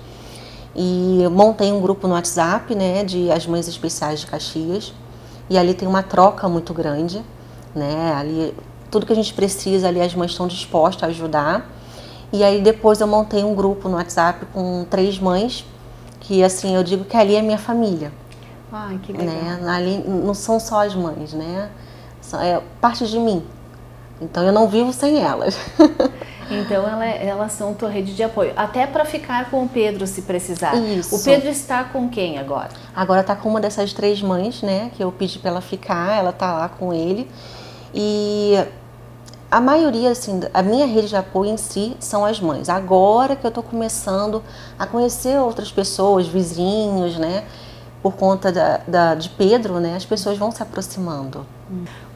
E 0.75 1.27
montei 1.31 1.71
um 1.71 1.81
grupo 1.81 2.07
no 2.07 2.13
WhatsApp, 2.13 2.73
né, 2.75 3.03
de 3.03 3.31
as 3.31 3.47
mães 3.47 3.67
especiais 3.67 4.19
de 4.19 4.27
Caxias. 4.27 4.93
E 5.49 5.57
ali 5.57 5.73
tem 5.73 5.87
uma 5.87 6.03
troca 6.03 6.47
muito 6.47 6.73
grande, 6.73 7.23
né? 7.73 8.13
Ali 8.15 8.53
tudo 8.91 9.05
que 9.05 9.11
a 9.11 9.15
gente 9.15 9.33
precisa 9.33 9.87
ali 9.87 10.01
as 10.01 10.13
mães 10.13 10.31
estão 10.31 10.47
dispostas 10.47 11.03
a 11.03 11.07
ajudar. 11.07 11.69
E 12.31 12.43
aí 12.43 12.61
depois 12.61 13.01
eu 13.01 13.07
montei 13.07 13.43
um 13.43 13.55
grupo 13.55 13.89
no 13.89 13.95
WhatsApp 13.95 14.45
com 14.53 14.85
três 14.89 15.17
mães, 15.17 15.65
que 16.19 16.43
assim, 16.43 16.75
eu 16.75 16.83
digo 16.83 17.05
que 17.05 17.15
ali 17.15 17.35
é 17.35 17.41
minha 17.41 17.57
família. 17.57 18.11
Ai, 18.71 18.99
que 19.01 19.13
legal. 19.13 19.27
Né? 19.27 19.69
Ali 19.69 20.03
não 20.07 20.33
são 20.33 20.59
só 20.59 20.85
as 20.85 20.93
mães, 20.93 21.33
né? 21.33 21.69
É 22.41 22.61
parte 22.81 23.07
de 23.07 23.17
mim. 23.17 23.43
Então 24.19 24.43
eu 24.43 24.51
não 24.51 24.67
vivo 24.67 24.91
sem 24.91 25.21
elas. 25.21 25.57
Então 26.49 26.87
ela, 26.87 27.05
elas 27.05 27.51
são 27.51 27.73
tua 27.73 27.89
rede 27.89 28.15
de 28.15 28.23
apoio, 28.23 28.53
até 28.55 28.87
para 28.87 29.03
ficar 29.03 29.49
com 29.49 29.63
o 29.63 29.69
Pedro 29.69 30.07
se 30.07 30.21
precisar. 30.21 30.75
Isso. 30.75 31.15
O 31.15 31.23
Pedro 31.23 31.49
está 31.49 31.83
com 31.83 32.07
quem 32.09 32.37
agora? 32.37 32.69
Agora 32.95 33.23
tá 33.23 33.35
com 33.35 33.49
uma 33.49 33.59
dessas 33.59 33.93
três 33.93 34.21
mães, 34.21 34.61
né? 34.61 34.89
Que 34.95 35.03
eu 35.03 35.11
pedi 35.11 35.39
para 35.39 35.51
ela 35.51 35.61
ficar, 35.61 36.17
ela 36.17 36.31
tá 36.31 36.53
lá 36.53 36.69
com 36.69 36.93
ele. 36.93 37.29
E 37.93 38.55
a 39.49 39.61
maioria, 39.61 40.11
assim, 40.11 40.41
a 40.53 40.61
minha 40.61 40.85
rede 40.85 41.07
de 41.07 41.15
apoio 41.15 41.51
em 41.51 41.57
si 41.57 41.95
são 41.99 42.25
as 42.25 42.39
mães. 42.39 42.67
Agora 42.67 43.35
que 43.35 43.47
eu 43.47 43.51
tô 43.51 43.63
começando 43.63 44.43
a 44.77 44.85
conhecer 44.85 45.39
outras 45.39 45.71
pessoas, 45.71 46.27
vizinhos, 46.27 47.17
né? 47.17 47.45
Por 48.01 48.13
conta 48.15 48.51
da, 48.51 48.81
da 48.87 49.15
de 49.15 49.29
Pedro, 49.29 49.79
né? 49.79 49.95
As 49.95 50.05
pessoas 50.05 50.37
vão 50.37 50.51
se 50.51 50.61
aproximando. 50.61 51.45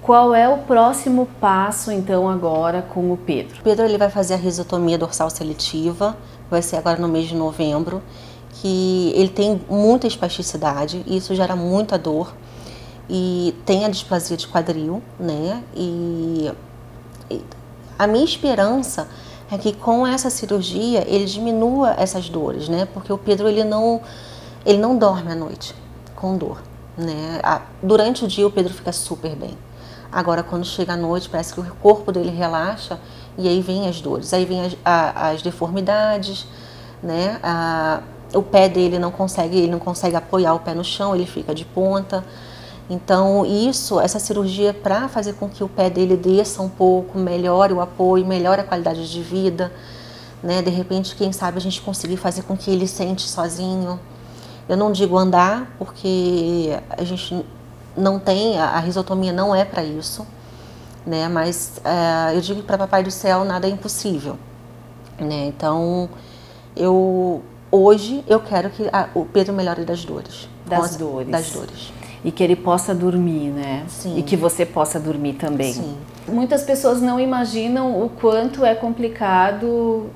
Qual 0.01 0.33
é 0.35 0.49
o 0.49 0.57
próximo 0.59 1.27
passo 1.39 1.91
então 1.91 2.27
agora 2.29 2.81
com 2.81 3.11
o 3.13 3.17
Pedro? 3.17 3.59
O 3.59 3.63
Pedro 3.63 3.85
ele 3.85 3.97
vai 3.97 4.09
fazer 4.09 4.33
a 4.33 4.37
risotomia 4.37 4.97
dorsal 4.97 5.29
seletiva, 5.29 6.17
vai 6.49 6.61
ser 6.61 6.77
agora 6.77 6.99
no 6.99 7.07
mês 7.07 7.27
de 7.27 7.35
novembro, 7.35 8.01
que 8.53 9.13
ele 9.15 9.29
tem 9.29 9.61
muita 9.69 10.07
espasticidade 10.07 11.03
e 11.05 11.17
isso 11.17 11.33
gera 11.33 11.55
muita 11.55 11.97
dor 11.97 12.33
e 13.09 13.55
tem 13.65 13.85
a 13.85 13.89
displasia 13.89 14.35
de 14.35 14.47
quadril, 14.47 15.01
né? 15.19 15.63
E 15.75 16.51
a 17.97 18.07
minha 18.07 18.25
esperança 18.25 19.07
é 19.51 19.57
que 19.57 19.73
com 19.73 20.07
essa 20.07 20.29
cirurgia 20.29 21.03
ele 21.07 21.25
diminua 21.25 21.91
essas 21.97 22.29
dores, 22.29 22.67
né? 22.69 22.87
Porque 22.93 23.11
o 23.11 23.17
Pedro 23.17 23.47
ele 23.47 23.63
não 23.63 24.01
ele 24.65 24.77
não 24.77 24.97
dorme 24.97 25.31
à 25.31 25.35
noite 25.35 25.75
com 26.15 26.37
dor, 26.37 26.61
né? 26.97 27.39
Durante 27.81 28.23
o 28.23 28.27
dia 28.27 28.47
o 28.47 28.51
Pedro 28.51 28.73
fica 28.73 28.91
super 28.91 29.35
bem. 29.35 29.57
Agora, 30.11 30.43
quando 30.43 30.65
chega 30.65 30.93
à 30.93 30.97
noite, 30.97 31.29
parece 31.29 31.53
que 31.53 31.59
o 31.59 31.75
corpo 31.81 32.11
dele 32.11 32.29
relaxa 32.29 32.99
e 33.37 33.47
aí 33.47 33.61
vem 33.61 33.87
as 33.87 34.01
dores, 34.01 34.33
aí 34.33 34.45
vem 34.45 34.65
as, 34.65 34.75
a, 34.83 35.29
as 35.29 35.41
deformidades, 35.41 36.45
né? 37.01 37.39
A, 37.41 38.01
o 38.33 38.41
pé 38.41 38.67
dele 38.67 38.99
não 38.99 39.11
consegue, 39.11 39.57
ele 39.57 39.71
não 39.71 39.79
consegue 39.79 40.15
apoiar 40.15 40.53
o 40.53 40.59
pé 40.59 40.73
no 40.73 40.83
chão, 40.83 41.15
ele 41.15 41.25
fica 41.25 41.53
de 41.53 41.65
ponta. 41.65 42.23
Então, 42.89 43.45
isso, 43.45 43.99
essa 43.99 44.19
cirurgia 44.19 44.73
para 44.73 45.07
fazer 45.07 45.33
com 45.33 45.47
que 45.47 45.63
o 45.63 45.69
pé 45.69 45.89
dele 45.89 46.17
desça 46.17 46.61
um 46.61 46.69
pouco, 46.69 47.17
melhore 47.17 47.73
o 47.73 47.79
apoio, 47.79 48.25
melhore 48.25 48.61
a 48.61 48.63
qualidade 48.63 49.09
de 49.09 49.21
vida, 49.21 49.71
né? 50.43 50.61
De 50.61 50.69
repente, 50.69 51.15
quem 51.15 51.31
sabe 51.31 51.57
a 51.57 51.61
gente 51.61 51.81
conseguir 51.81 52.17
fazer 52.17 52.41
com 52.43 52.57
que 52.57 52.69
ele 52.69 52.87
sente 52.87 53.21
sozinho. 53.21 53.99
Eu 54.67 54.75
não 54.75 54.91
digo 54.91 55.17
andar, 55.17 55.73
porque 55.77 56.77
a 56.89 57.03
gente 57.03 57.45
não 57.95 58.19
tem, 58.19 58.59
a 58.59 58.79
risotomia 58.79 59.31
não 59.31 59.55
é 59.55 59.63
para 59.63 59.83
isso, 59.83 60.25
né? 61.05 61.27
Mas 61.27 61.79
é, 61.83 62.35
eu 62.35 62.41
digo 62.41 62.61
para 62.63 62.77
Papai 62.77 63.03
do 63.03 63.11
Céu 63.11 63.43
nada 63.43 63.67
é 63.67 63.69
impossível, 63.69 64.37
né? 65.19 65.47
Então 65.47 66.09
eu 66.75 67.41
hoje 67.71 68.23
eu 68.27 68.39
quero 68.39 68.69
que 68.69 68.87
a, 68.91 69.09
o 69.13 69.25
Pedro 69.25 69.53
melhore 69.53 69.83
das 69.83 70.05
dores, 70.05 70.47
das 70.65 70.95
dores, 70.95 71.29
das 71.29 71.49
dores 71.51 72.00
e 72.23 72.31
que 72.31 72.43
ele 72.43 72.55
possa 72.55 72.93
dormir, 72.93 73.49
né? 73.49 73.83
Sim. 73.87 74.17
E 74.17 74.23
que 74.23 74.35
você 74.35 74.65
possa 74.65 74.99
dormir 74.99 75.33
também. 75.33 75.73
Sim. 75.73 75.97
Muitas 76.27 76.63
pessoas 76.63 77.01
não 77.01 77.19
imaginam 77.19 78.03
o 78.03 78.09
quanto 78.09 78.63
é 78.63 78.75
complicado. 78.75 80.09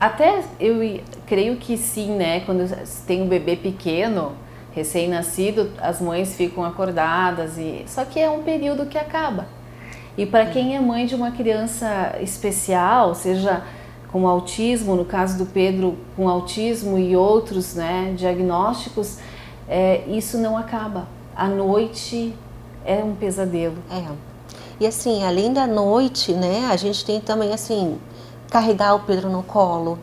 Até 0.00 0.42
eu 0.58 1.00
creio 1.26 1.56
que 1.56 1.76
sim, 1.76 2.16
né? 2.16 2.40
Quando 2.40 2.68
tem 3.06 3.22
um 3.22 3.28
bebê 3.28 3.56
pequeno, 3.56 4.32
recém-nascido, 4.72 5.70
as 5.80 6.00
mães 6.00 6.34
ficam 6.34 6.64
acordadas 6.64 7.56
e 7.56 7.84
só 7.86 8.04
que 8.04 8.20
é 8.20 8.28
um 8.28 8.42
período 8.42 8.86
que 8.86 8.98
acaba. 8.98 9.46
E 10.18 10.26
para 10.26 10.46
quem 10.46 10.76
é 10.76 10.80
mãe 10.80 11.06
de 11.06 11.14
uma 11.14 11.30
criança 11.30 12.16
especial, 12.20 13.14
seja 13.14 13.62
com 14.10 14.26
autismo, 14.26 14.96
no 14.96 15.04
caso 15.04 15.38
do 15.38 15.46
Pedro 15.46 15.96
com 16.16 16.28
autismo 16.28 16.98
e 16.98 17.14
outros, 17.14 17.74
né, 17.74 18.14
diagnósticos, 18.16 19.18
é, 19.68 20.04
isso 20.08 20.38
não 20.38 20.56
acaba. 20.56 21.15
A 21.36 21.48
noite 21.48 22.34
é 22.82 23.04
um 23.04 23.14
pesadelo. 23.14 23.76
É. 23.90 24.10
E 24.80 24.86
assim, 24.86 25.22
além 25.22 25.52
da 25.52 25.66
noite, 25.66 26.32
né, 26.32 26.66
a 26.70 26.76
gente 26.76 27.04
tem 27.04 27.20
também 27.20 27.52
assim 27.52 27.98
carregar 28.50 28.94
o 28.94 29.00
Pedro 29.00 29.28
no 29.28 29.42
colo, 29.42 29.98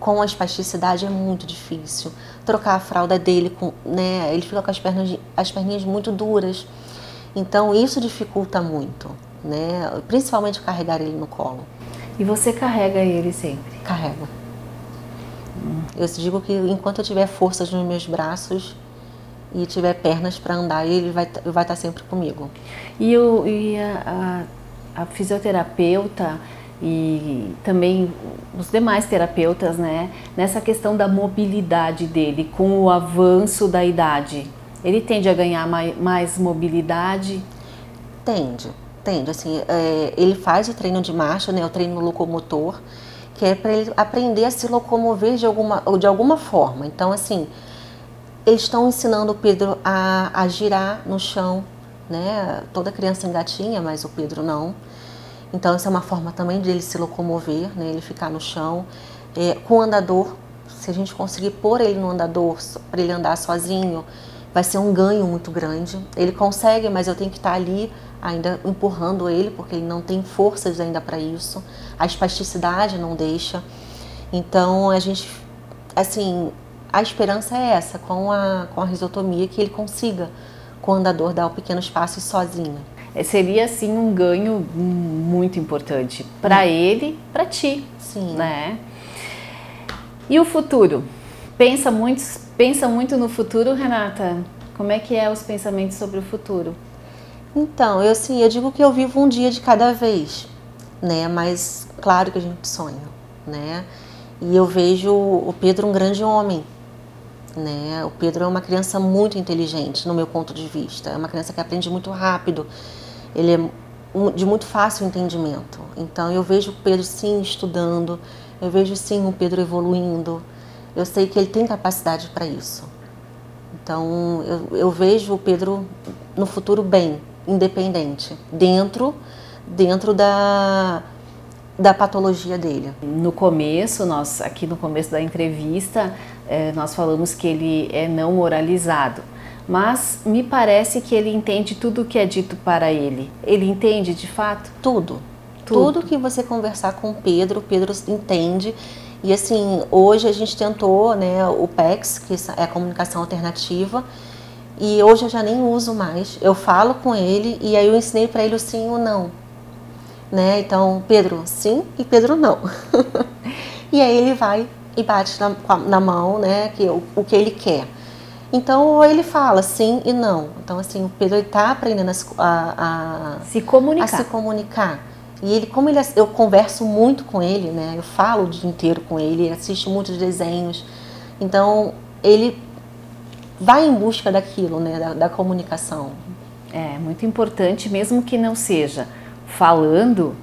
com 0.00 0.20
a 0.20 0.24
espasticidade 0.24 1.06
é 1.06 1.08
muito 1.08 1.46
difícil. 1.46 2.10
Trocar 2.44 2.74
a 2.74 2.80
fralda 2.80 3.16
dele, 3.16 3.48
com, 3.50 3.72
né, 3.84 4.32
ele 4.32 4.42
fica 4.42 4.60
com 4.60 4.70
as, 4.72 4.80
pernas, 4.80 5.16
as 5.36 5.52
perninhas 5.52 5.84
muito 5.84 6.10
duras. 6.10 6.66
Então 7.36 7.72
isso 7.72 8.00
dificulta 8.00 8.60
muito, 8.60 9.08
né? 9.44 10.02
principalmente 10.08 10.60
carregar 10.60 11.00
ele 11.00 11.16
no 11.16 11.28
colo. 11.28 11.64
E 12.18 12.24
você 12.24 12.52
carrega 12.52 12.98
ele 12.98 13.32
sempre? 13.32 13.78
Carrego. 13.84 14.28
Eu 15.96 16.06
digo 16.06 16.40
que 16.40 16.52
enquanto 16.52 16.98
eu 16.98 17.04
tiver 17.04 17.28
forças 17.28 17.70
nos 17.70 17.86
meus 17.86 18.04
braços 18.06 18.74
e 19.54 19.66
tiver 19.66 19.94
pernas 19.94 20.38
para 20.38 20.54
andar, 20.54 20.86
ele 20.86 21.10
vai 21.10 21.28
vai 21.44 21.64
estar 21.64 21.76
sempre 21.76 22.02
comigo. 22.04 22.50
E, 22.98 23.16
o, 23.16 23.46
e 23.46 23.78
a, 23.78 24.44
a, 24.96 25.02
a 25.02 25.06
fisioterapeuta 25.06 26.38
e 26.82 27.54
também 27.62 28.12
os 28.58 28.70
demais 28.70 29.06
terapeutas, 29.06 29.76
né, 29.76 30.10
nessa 30.36 30.60
questão 30.60 30.96
da 30.96 31.06
mobilidade 31.06 32.06
dele 32.06 32.50
com 32.56 32.80
o 32.82 32.90
avanço 32.90 33.68
da 33.68 33.84
idade, 33.84 34.50
ele 34.84 35.00
tende 35.00 35.28
a 35.28 35.34
ganhar 35.34 35.66
mais, 35.68 35.96
mais 35.96 36.36
mobilidade? 36.38 37.40
Tende, 38.24 38.68
tende. 39.04 39.30
Assim, 39.30 39.62
é, 39.68 40.12
ele 40.16 40.34
faz 40.34 40.68
o 40.68 40.74
treino 40.74 41.00
de 41.00 41.12
marcha, 41.12 41.52
né, 41.52 41.64
o 41.64 41.68
treino 41.68 42.00
locomotor, 42.00 42.80
que 43.36 43.44
é 43.44 43.54
para 43.54 43.72
ele 43.72 43.92
aprender 43.96 44.44
a 44.44 44.50
se 44.50 44.66
locomover 44.66 45.36
de 45.36 45.46
alguma, 45.46 45.82
de 45.98 46.06
alguma 46.06 46.36
forma. 46.36 46.84
Então, 46.84 47.12
assim, 47.12 47.46
eles 48.44 48.62
estão 48.62 48.88
ensinando 48.88 49.32
o 49.32 49.34
Pedro 49.34 49.78
a, 49.84 50.30
a 50.34 50.48
girar 50.48 51.02
no 51.06 51.18
chão, 51.18 51.64
né? 52.10 52.62
Toda 52.72 52.90
criança 52.90 53.26
engatinha, 53.26 53.80
mas 53.80 54.04
o 54.04 54.08
Pedro 54.08 54.42
não. 54.42 54.74
Então, 55.52 55.74
essa 55.74 55.88
é 55.88 55.90
uma 55.90 56.00
forma 56.00 56.32
também 56.32 56.60
de 56.60 56.70
ele 56.70 56.82
se 56.82 56.96
locomover, 56.98 57.70
né? 57.76 57.90
ele 57.90 58.00
ficar 58.00 58.30
no 58.30 58.40
chão. 58.40 58.86
É, 59.36 59.54
com 59.54 59.78
o 59.78 59.80
andador, 59.80 60.34
se 60.66 60.90
a 60.90 60.94
gente 60.94 61.14
conseguir 61.14 61.50
pôr 61.50 61.80
ele 61.80 61.98
no 61.98 62.10
andador 62.10 62.56
para 62.90 63.00
ele 63.00 63.12
andar 63.12 63.36
sozinho, 63.36 64.04
vai 64.52 64.64
ser 64.64 64.78
um 64.78 64.92
ganho 64.92 65.26
muito 65.26 65.50
grande. 65.50 65.98
Ele 66.16 66.32
consegue, 66.32 66.88
mas 66.88 67.06
eu 67.06 67.14
tenho 67.14 67.30
que 67.30 67.36
estar 67.36 67.52
ali 67.52 67.92
ainda 68.20 68.58
empurrando 68.64 69.28
ele, 69.28 69.50
porque 69.50 69.76
ele 69.76 69.86
não 69.86 70.00
tem 70.00 70.22
forças 70.22 70.80
ainda 70.80 71.00
para 71.00 71.18
isso. 71.18 71.62
A 71.98 72.06
espasticidade 72.06 72.98
não 72.98 73.14
deixa. 73.14 73.62
Então, 74.32 74.90
a 74.90 74.98
gente, 74.98 75.28
assim, 75.94 76.50
a 76.92 77.00
esperança 77.00 77.56
é 77.56 77.70
essa, 77.70 77.98
com 77.98 78.30
a, 78.30 78.66
com 78.74 78.80
a 78.80 78.84
risotomia, 78.84 79.48
que 79.48 79.60
ele 79.60 79.70
consiga, 79.70 80.30
com 80.82 80.92
o 80.92 80.94
andador, 80.94 81.32
dar 81.32 81.46
o 81.46 81.50
pequeno 81.50 81.80
espaço 81.80 82.20
sozinho. 82.20 82.78
É, 83.14 83.22
seria 83.22 83.64
assim 83.64 83.90
um 83.90 84.12
ganho 84.14 84.66
muito 84.74 85.58
importante 85.58 86.24
para 86.40 86.58
hum. 86.58 86.68
ele, 86.68 87.18
para 87.32 87.46
ti, 87.46 87.84
Sim. 87.98 88.34
né? 88.34 88.78
E 90.28 90.38
o 90.38 90.44
futuro? 90.44 91.04
Pensa 91.56 91.90
muito, 91.90 92.22
pensa 92.56 92.88
muito 92.88 93.16
no 93.16 93.28
futuro, 93.28 93.74
Renata? 93.74 94.38
Como 94.76 94.90
é 94.90 94.98
que 94.98 95.14
é 95.14 95.30
os 95.30 95.42
pensamentos 95.42 95.96
sobre 95.96 96.18
o 96.18 96.22
futuro? 96.22 96.74
Então, 97.54 98.02
eu 98.02 98.12
assim, 98.12 98.42
eu 98.42 98.48
digo 98.48 98.72
que 98.72 98.82
eu 98.82 98.92
vivo 98.92 99.20
um 99.20 99.28
dia 99.28 99.50
de 99.50 99.60
cada 99.60 99.92
vez, 99.92 100.48
né? 101.00 101.28
Mas 101.28 101.86
claro 102.00 102.32
que 102.32 102.38
a 102.38 102.40
gente 102.40 102.66
sonha, 102.66 103.02
né? 103.46 103.84
E 104.40 104.56
eu 104.56 104.66
vejo 104.66 105.12
o 105.12 105.54
Pedro 105.60 105.86
um 105.86 105.92
grande 105.92 106.24
homem, 106.24 106.64
né? 107.56 108.04
O 108.04 108.10
Pedro 108.10 108.44
é 108.44 108.46
uma 108.46 108.60
criança 108.60 108.98
muito 109.00 109.38
inteligente, 109.38 110.06
no 110.06 110.14
meu 110.14 110.26
ponto 110.26 110.52
de 110.54 110.66
vista. 110.66 111.10
É 111.10 111.16
uma 111.16 111.28
criança 111.28 111.52
que 111.52 111.60
aprende 111.60 111.88
muito 111.90 112.10
rápido 112.10 112.66
ele 113.34 113.52
é 113.52 113.60
de 114.34 114.44
muito 114.44 114.66
fácil 114.66 115.06
entendimento. 115.06 115.80
Então 115.96 116.30
eu 116.30 116.42
vejo 116.42 116.70
o 116.70 116.74
Pedro 116.74 117.02
sim 117.02 117.40
estudando, 117.40 118.18
eu 118.60 118.70
vejo 118.70 118.94
sim 118.94 119.26
o 119.26 119.32
Pedro 119.32 119.60
evoluindo. 119.60 120.42
Eu 120.94 121.06
sei 121.06 121.26
que 121.26 121.38
ele 121.38 121.48
tem 121.48 121.66
capacidade 121.66 122.28
para 122.28 122.44
isso. 122.44 122.84
Então 123.74 124.44
eu, 124.46 124.76
eu 124.76 124.90
vejo 124.90 125.34
o 125.34 125.38
Pedro 125.38 125.86
no 126.36 126.44
futuro 126.44 126.82
bem, 126.82 127.20
independente, 127.48 128.36
dentro 128.50 129.14
dentro 129.66 130.12
da 130.12 131.02
da 131.78 131.94
patologia 131.94 132.58
dele. 132.58 132.92
No 133.02 133.32
começo, 133.32 134.04
nós 134.04 134.42
aqui 134.42 134.66
no 134.66 134.76
começo 134.76 135.10
da 135.10 135.22
entrevista, 135.22 136.14
eh, 136.48 136.72
nós 136.74 136.94
falamos 136.94 137.34
que 137.34 137.46
ele 137.46 137.88
é 137.92 138.08
não 138.08 138.32
moralizado 138.32 139.22
mas 139.66 140.18
me 140.24 140.42
parece 140.42 141.00
que 141.00 141.14
ele 141.14 141.30
entende 141.30 141.74
tudo 141.74 142.02
o 142.02 142.04
que 142.04 142.18
é 142.18 142.26
dito 142.26 142.56
para 142.56 142.92
ele. 142.92 143.30
Ele 143.44 143.68
entende 143.68 144.14
de 144.14 144.26
fato? 144.26 144.70
Tudo. 144.82 145.20
Tudo, 145.64 146.00
tudo 146.00 146.06
que 146.06 146.16
você 146.16 146.42
conversar 146.42 146.94
com 146.94 147.14
Pedro, 147.14 147.62
Pedro 147.62 147.92
entende. 148.08 148.74
E 149.22 149.32
assim, 149.32 149.82
hoje 149.90 150.26
a 150.26 150.32
gente 150.32 150.56
tentou, 150.56 151.14
né, 151.14 151.46
o 151.46 151.68
PEX, 151.68 152.18
que 152.18 152.34
é 152.56 152.64
a 152.64 152.66
comunicação 152.66 153.20
alternativa, 153.20 154.04
e 154.80 155.00
hoje 155.00 155.26
eu 155.26 155.28
já 155.28 155.42
nem 155.44 155.62
uso 155.62 155.94
mais. 155.94 156.38
Eu 156.42 156.54
falo 156.54 156.94
com 156.94 157.14
ele 157.14 157.56
e 157.60 157.76
aí 157.76 157.86
eu 157.86 157.94
ensinei 157.94 158.26
para 158.26 158.42
ele 158.42 158.56
o 158.56 158.58
sim 158.58 158.88
ou 158.88 158.98
não. 158.98 159.30
Né? 160.30 160.58
Então, 160.60 161.04
Pedro, 161.06 161.42
sim 161.44 161.84
e 161.96 162.04
Pedro 162.04 162.34
não. 162.34 162.58
e 163.92 164.00
aí 164.00 164.16
ele 164.16 164.34
vai 164.34 164.66
e 164.96 165.02
bate 165.02 165.38
na, 165.40 165.54
na 165.86 166.00
mão, 166.00 166.38
né, 166.38 166.68
que 166.68 166.84
o, 166.84 167.02
o 167.16 167.24
que 167.24 167.34
ele 167.34 167.50
quer. 167.50 167.86
Então 168.52 169.02
ele 169.02 169.22
fala 169.22 169.62
sim 169.62 170.02
e 170.04 170.12
não. 170.12 170.50
Então 170.62 170.78
assim 170.78 171.04
o 171.04 171.08
Pedro 171.08 171.38
está 171.38 171.70
aprendendo 171.70 172.10
a, 172.38 172.74
a, 173.38 173.44
se 173.46 173.62
comunicar. 173.62 174.04
A 174.04 174.08
se 174.18 174.24
comunicar. 174.24 174.98
E 175.42 175.52
ele, 175.52 175.66
como 175.66 175.88
ele, 175.88 175.98
eu 176.14 176.26
converso 176.26 176.84
muito 176.84 177.24
com 177.24 177.42
ele, 177.42 177.70
né? 177.70 177.94
Eu 177.96 178.02
falo 178.02 178.44
o 178.44 178.46
dia 178.48 178.68
inteiro 178.68 179.00
com 179.00 179.18
ele, 179.18 179.50
assiste 179.50 179.88
muitos 179.88 180.16
desenhos. 180.16 180.84
Então 181.40 181.94
ele 182.22 182.62
vai 183.58 183.86
em 183.86 183.94
busca 183.94 184.30
daquilo, 184.30 184.78
né? 184.78 185.00
Da, 185.00 185.14
da 185.14 185.28
comunicação. 185.28 186.10
É 186.72 186.98
muito 186.98 187.24
importante, 187.26 187.88
mesmo 187.88 188.22
que 188.22 188.38
não 188.38 188.54
seja 188.54 189.08
falando, 189.46 190.34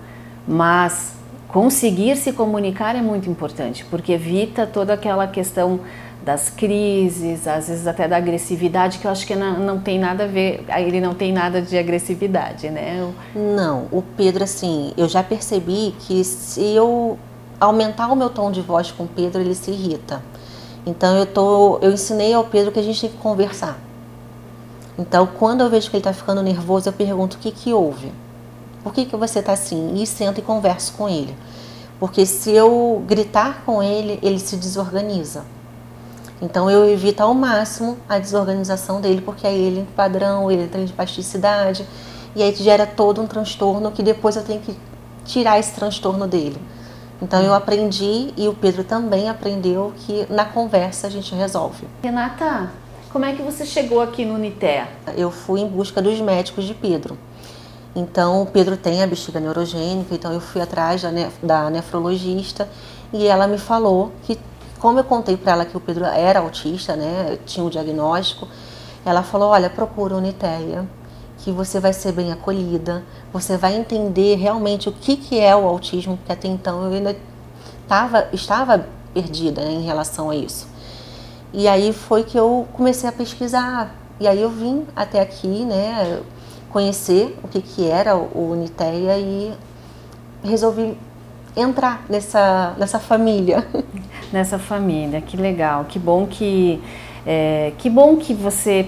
mas 0.48 1.14
conseguir 1.50 2.16
se 2.16 2.32
comunicar 2.32 2.96
é 2.96 3.02
muito 3.02 3.30
importante, 3.30 3.84
porque 3.90 4.14
evita 4.14 4.66
toda 4.66 4.94
aquela 4.94 5.28
questão 5.28 5.80
das 6.24 6.50
crises, 6.50 7.48
às 7.48 7.68
vezes 7.68 7.88
até 7.88 8.08
da 8.08 8.18
agressividade, 8.18 9.00
que 9.00 9.08
eu 9.08 9.12
acho 9.12 9.26
que 9.26 9.36
não, 9.36 9.60
não 9.60 9.80
tem 9.80 9.98
nada 9.98 10.26
a 10.26 10.28
ver, 10.28 10.64
ele 10.78 11.02
não 11.02 11.16
tem 11.16 11.34
nada 11.34 11.60
de 11.60 11.76
agressividade, 11.76 12.70
né? 12.70 13.12
Não, 13.36 13.88
o 13.92 14.04
Pedro, 14.16 14.44
assim, 14.44 14.94
eu 14.96 15.08
já 15.08 15.24
percebi 15.24 15.96
que 16.00 16.24
se 16.24 16.62
eu 16.62 17.18
aumentar 17.60 18.12
o 18.12 18.16
meu 18.16 18.30
tom 18.30 18.52
de 18.52 18.62
voz 18.62 18.92
com 18.92 19.04
o 19.04 19.08
Pedro, 19.08 19.42
ele 19.42 19.56
se 19.56 19.72
irrita. 19.72 20.22
Então 20.86 21.18
eu, 21.18 21.26
tô, 21.26 21.80
eu 21.82 21.92
ensinei 21.92 22.34
ao 22.34 22.44
Pedro 22.44 22.72
que 22.72 22.80
a 22.80 22.84
gente 22.84 23.02
tem 23.02 23.10
que 23.10 23.18
conversar. 23.18 23.80
Então 25.00 25.26
quando 25.26 25.62
eu 25.62 25.70
vejo 25.70 25.90
que 25.90 25.96
ele 25.96 26.02
está 26.02 26.14
ficando 26.14 26.44
nervoso, 26.44 26.90
eu 26.90 26.94
pergunto 26.94 27.38
o 27.38 27.40
que, 27.40 27.52
que 27.52 27.74
houve. 27.74 28.12
Por 28.84 28.94
que, 28.94 29.06
que 29.06 29.16
você 29.16 29.40
está 29.40 29.54
assim? 29.54 29.96
E 29.96 30.08
sento 30.08 30.40
e 30.40 30.42
converso 30.42 30.94
com 30.94 31.08
ele. 31.10 31.36
Porque 32.00 32.26
se 32.26 32.52
eu 32.52 33.04
gritar 33.06 33.64
com 33.66 33.84
ele, 33.84 34.20
ele 34.22 34.40
se 34.40 34.56
desorganiza. 34.56 35.44
Então 36.42 36.70
eu 36.72 36.90
evito 36.90 37.22
ao 37.22 37.34
máximo 37.34 37.98
a 38.08 38.18
desorganização 38.18 39.02
dele, 39.02 39.22
porque 39.22 39.46
aí 39.46 39.60
ele 39.60 39.82
entra 39.82 39.94
padrão, 39.96 40.50
ele 40.50 40.64
entra 40.64 40.84
de 40.86 40.94
plasticidade, 40.94 41.86
e 42.34 42.42
aí 42.42 42.56
gera 42.56 42.88
todo 42.88 43.22
um 43.22 43.28
transtorno 43.28 43.92
que 43.92 44.02
depois 44.02 44.38
eu 44.38 44.44
tenho 44.44 44.62
que 44.62 44.76
tirar 45.26 45.60
esse 45.60 45.74
transtorno 45.74 46.26
dele. 46.26 46.60
Então 47.22 47.42
eu 47.44 47.54
aprendi 47.54 48.34
e 48.38 48.48
o 48.48 48.54
Pedro 48.54 48.86
também 48.86 49.28
aprendeu 49.28 49.92
que 49.98 50.26
na 50.30 50.46
conversa 50.46 51.08
a 51.08 51.10
gente 51.10 51.36
resolve. 51.36 51.86
Renata, 52.02 52.72
como 53.12 53.26
é 53.26 53.34
que 53.34 53.42
você 53.42 53.66
chegou 53.66 54.00
aqui 54.00 54.24
no 54.24 54.36
Unitea? 54.36 54.88
Eu 55.18 55.30
fui 55.30 55.60
em 55.60 55.68
busca 55.68 56.02
dos 56.02 56.22
médicos 56.22 56.64
de 56.64 56.74
Pedro. 56.74 57.18
Então 57.96 58.44
o 58.44 58.46
Pedro 58.46 58.78
tem 58.78 59.02
a 59.02 59.08
bexiga 59.08 59.40
neurogênica, 59.40 60.14
então 60.14 60.32
eu 60.32 60.40
fui 60.40 60.62
atrás 60.62 61.02
da, 61.02 61.12
nef 61.12 61.34
da 61.44 61.70
nefrologista 61.70 62.70
e 63.12 63.26
ela 63.26 63.48
me 63.48 63.58
falou 63.58 64.12
que 64.24 64.40
como 64.80 65.00
eu 65.00 65.04
contei 65.04 65.36
para 65.36 65.52
ela 65.52 65.66
que 65.66 65.76
o 65.76 65.80
Pedro 65.80 66.06
era 66.06 66.40
autista, 66.40 66.96
né, 66.96 67.38
tinha 67.46 67.64
o 67.64 67.68
um 67.68 67.70
diagnóstico, 67.70 68.48
ela 69.06 69.24
falou: 69.24 69.50
olha, 69.50 69.70
procura 69.70 70.16
Uniteia, 70.16 70.88
que 71.40 71.52
você 71.52 71.80
vai 71.80 71.94
ser 71.94 72.12
bem 72.12 72.32
acolhida, 72.32 73.04
você 73.32 73.58
vai 73.58 73.76
entender 73.76 74.36
realmente 74.36 74.88
o 74.88 74.92
que, 74.92 75.18
que 75.18 75.40
é 75.40 75.56
o 75.56 75.68
autismo, 75.68 76.18
porque 76.18 76.32
até 76.32 76.48
então 76.48 76.86
eu 76.86 76.94
ainda 76.94 77.16
tava, 77.88 78.28
estava 78.32 78.88
perdida 79.14 79.62
né, 79.62 79.72
em 79.72 79.84
relação 79.84 80.30
a 80.30 80.36
isso. 80.36 80.68
E 81.52 81.68
aí 81.68 81.92
foi 81.92 82.24
que 82.24 82.38
eu 82.38 82.68
comecei 82.74 83.10
a 83.10 83.12
pesquisar, 83.12 83.96
e 84.20 84.28
aí 84.28 84.42
eu 84.42 84.50
vim 84.50 84.86
até 84.96 85.20
aqui, 85.20 85.66
né, 85.66 86.22
conhecer 86.70 87.38
o 87.44 87.48
que, 87.48 87.62
que 87.62 87.90
era 87.90 88.16
o 88.16 88.52
Uniteia 88.52 89.18
e 89.18 89.54
resolvi 90.44 90.98
entrar 91.56 92.06
nessa, 92.10 92.76
nessa 92.78 93.00
família. 93.00 93.68
Nessa 94.32 94.60
família, 94.60 95.22
que 95.22 95.36
legal, 95.36 95.86
que 95.86 95.98
bom 95.98 96.28
que 96.28 96.80
é, 97.26 97.74
que 97.80 97.90
bom 97.90 98.16
que 98.18 98.32
você 98.32 98.88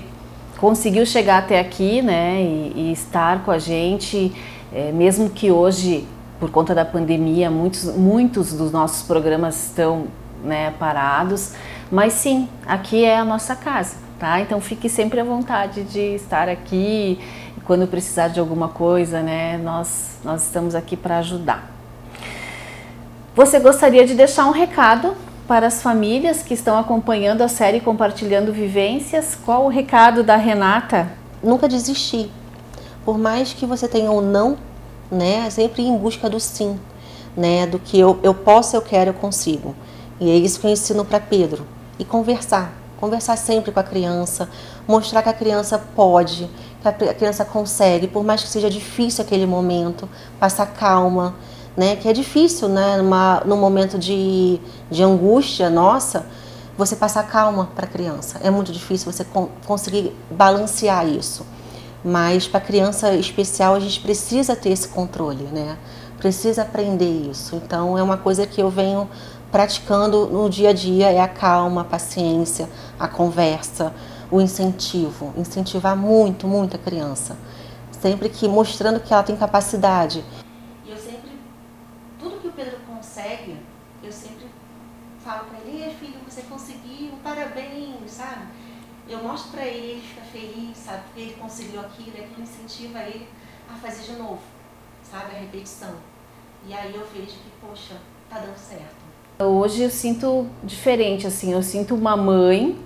conseguiu 0.60 1.04
chegar 1.04 1.40
até 1.40 1.60
aqui, 1.60 2.00
né, 2.00 2.40
e, 2.40 2.74
e 2.76 2.92
estar 2.92 3.44
com 3.44 3.50
a 3.50 3.58
gente, 3.58 4.32
é, 4.72 4.92
mesmo 4.92 5.32
que 5.32 5.52
hoje 5.52 6.08
por 6.40 6.52
conta 6.52 6.76
da 6.76 6.86
pandemia 6.86 7.50
muitos 7.50 7.86
muitos 7.96 8.54
dos 8.54 8.72
nossos 8.72 9.02
programas 9.02 9.70
estão 9.70 10.06
né, 10.44 10.76
parados, 10.78 11.54
mas 11.92 12.14
sim, 12.14 12.48
aqui 12.68 13.04
é 13.04 13.18
a 13.18 13.26
nossa 13.26 13.56
casa, 13.56 13.96
tá? 14.20 14.40
Então 14.40 14.62
fique 14.62 14.88
sempre 14.88 15.20
à 15.20 15.24
vontade 15.24 15.84
de 15.84 16.14
estar 16.14 16.48
aqui 16.48 17.20
quando 17.66 17.88
precisar 17.88 18.28
de 18.30 18.40
alguma 18.40 18.70
coisa, 18.70 19.22
né? 19.22 19.58
Nós 19.58 20.12
nós 20.24 20.44
estamos 20.44 20.76
aqui 20.76 20.96
para 20.96 21.18
ajudar. 21.18 21.72
Você 23.36 23.60
gostaria 23.60 24.06
de 24.06 24.14
deixar 24.14 24.46
um 24.46 24.52
recado 24.52 25.16
para 25.48 25.68
as 25.68 25.82
famílias 25.82 26.44
que 26.44 26.54
estão 26.54 26.78
acompanhando 26.78 27.42
a 27.42 27.48
série 27.48 27.80
Compartilhando 27.80 28.54
Vivências, 28.54 29.38
qual 29.46 29.66
o 29.66 29.70
recado 29.70 30.24
da 30.24 30.36
Renata? 30.36 31.12
Nunca 31.44 31.68
desistir. 31.68 32.32
Por 33.04 33.18
mais 33.18 33.52
que 33.52 33.66
você 33.66 33.88
tenha 33.88 34.12
um 34.12 34.22
não, 34.22 34.58
né, 35.12 35.50
sempre 35.50 35.82
ir 35.82 35.88
em 35.88 35.98
busca 35.98 36.30
do 36.30 36.40
sim, 36.40 36.80
né, 37.36 37.66
do 37.66 37.80
que 37.80 38.00
eu, 38.00 38.20
eu 38.22 38.34
posso, 38.34 38.76
eu 38.76 38.82
quero, 38.82 39.10
eu 39.10 39.14
consigo. 39.14 39.76
E 40.20 40.30
é 40.30 40.36
isso 40.36 40.60
que 40.60 40.68
eu 40.68 40.72
ensino 40.72 41.04
para 41.04 41.20
Pedro. 41.20 41.66
E 41.98 42.06
conversar, 42.06 42.72
conversar 43.00 43.38
sempre 43.38 43.72
com 43.72 43.80
a 43.80 43.84
criança, 43.84 44.48
mostrar 44.88 45.24
que 45.24 45.30
a 45.30 45.34
criança 45.34 45.82
pode, 45.96 46.50
que 46.82 46.88
a 46.88 47.14
criança 47.14 47.46
consegue, 47.46 48.08
por 48.08 48.24
mais 48.24 48.42
que 48.42 48.50
seja 48.50 48.70
difícil 48.70 49.24
aquele 49.24 49.46
momento, 49.46 50.10
passar 50.40 50.66
calma, 50.66 51.36
né? 51.78 51.96
Que 51.96 52.10
é 52.10 52.14
difícil, 52.14 52.68
né? 52.68 52.98
Numa, 52.98 53.42
num 53.46 53.58
momento 53.58 54.00
de, 54.00 54.60
de 54.90 55.04
angústia 55.04 55.70
nossa, 55.70 56.26
você 56.78 56.96
passar 56.96 57.24
calma 57.28 57.70
para 57.76 57.86
a 57.86 57.90
criança. 57.90 58.40
É 58.44 58.50
muito 58.50 58.72
difícil 58.72 59.12
você 59.12 59.24
con 59.24 59.50
conseguir 59.66 60.16
balancear 60.30 61.08
isso. 61.08 61.46
Mas 62.04 62.48
para 62.48 62.60
criança 62.60 63.14
especial 63.14 63.76
a 63.76 63.80
gente 63.80 64.00
precisa 64.00 64.56
ter 64.56 64.70
esse 64.70 64.88
controle, 64.88 65.44
né? 65.46 65.78
Precisa 66.18 66.64
aprender 66.64 67.30
isso. 67.30 67.56
Então 67.56 67.98
é 67.98 68.02
uma 68.02 68.18
coisa 68.18 68.48
que 68.48 68.60
eu 68.60 68.70
venho 68.70 69.08
praticando 69.52 70.28
no 70.28 70.50
dia 70.50 70.70
a 70.70 70.74
dia 70.74 71.12
é 71.12 71.20
a 71.20 71.28
calma, 71.28 71.82
a 71.82 71.84
paciência, 71.84 72.70
a 73.00 73.08
conversa, 73.08 73.94
o 74.32 74.40
incentivo, 74.40 75.34
incentivar 75.38 75.96
muito, 75.96 76.48
muito 76.48 76.78
a 76.78 76.80
criança. 76.80 77.38
Sempre 77.92 78.30
que 78.30 78.48
mostrando 78.48 79.00
que 79.02 79.14
ela 79.14 79.22
tem 79.22 79.36
capacidade. 79.36 80.24
E 80.86 80.90
eu 80.90 80.98
sempre, 80.98 81.32
tudo 82.18 82.40
que 82.40 82.48
o 82.48 82.52
Pedro 82.52 82.78
consegue, 82.88 83.58
eu 84.02 84.12
sempre 84.12 84.48
falo 85.24 85.46
para 85.46 85.60
ele, 85.60 85.94
filho, 86.00 86.16
você 86.28 86.42
conseguiu, 86.44 87.12
parabéns, 87.22 88.10
sabe? 88.10 88.48
Eu 89.08 89.22
mostro 89.22 89.52
para 89.52 89.66
ele, 89.66 89.92
ele 89.92 90.02
fica 90.02 90.22
feliz, 90.22 90.78
sabe? 90.78 91.04
Porque 91.08 91.20
ele 91.20 91.34
conseguiu 91.34 91.82
aquilo, 91.82 92.12
aquilo 92.12 92.42
incentiva 92.42 93.00
ele 93.02 93.28
a 93.70 93.76
fazer 93.76 94.04
de 94.04 94.18
novo, 94.18 94.40
sabe? 95.04 95.36
A 95.36 95.40
repetição. 95.40 95.94
E 96.66 96.74
aí 96.74 96.96
eu 96.96 97.06
vejo 97.14 97.28
que, 97.28 97.52
poxa, 97.60 97.96
tá 98.30 98.40
dando 98.40 98.58
certo. 98.58 99.02
Hoje 99.40 99.82
eu 99.82 99.90
sinto 99.90 100.48
diferente, 100.64 101.28
assim, 101.28 101.52
eu 101.52 101.62
sinto 101.62 101.96
uma 101.96 102.16
mãe 102.16 102.80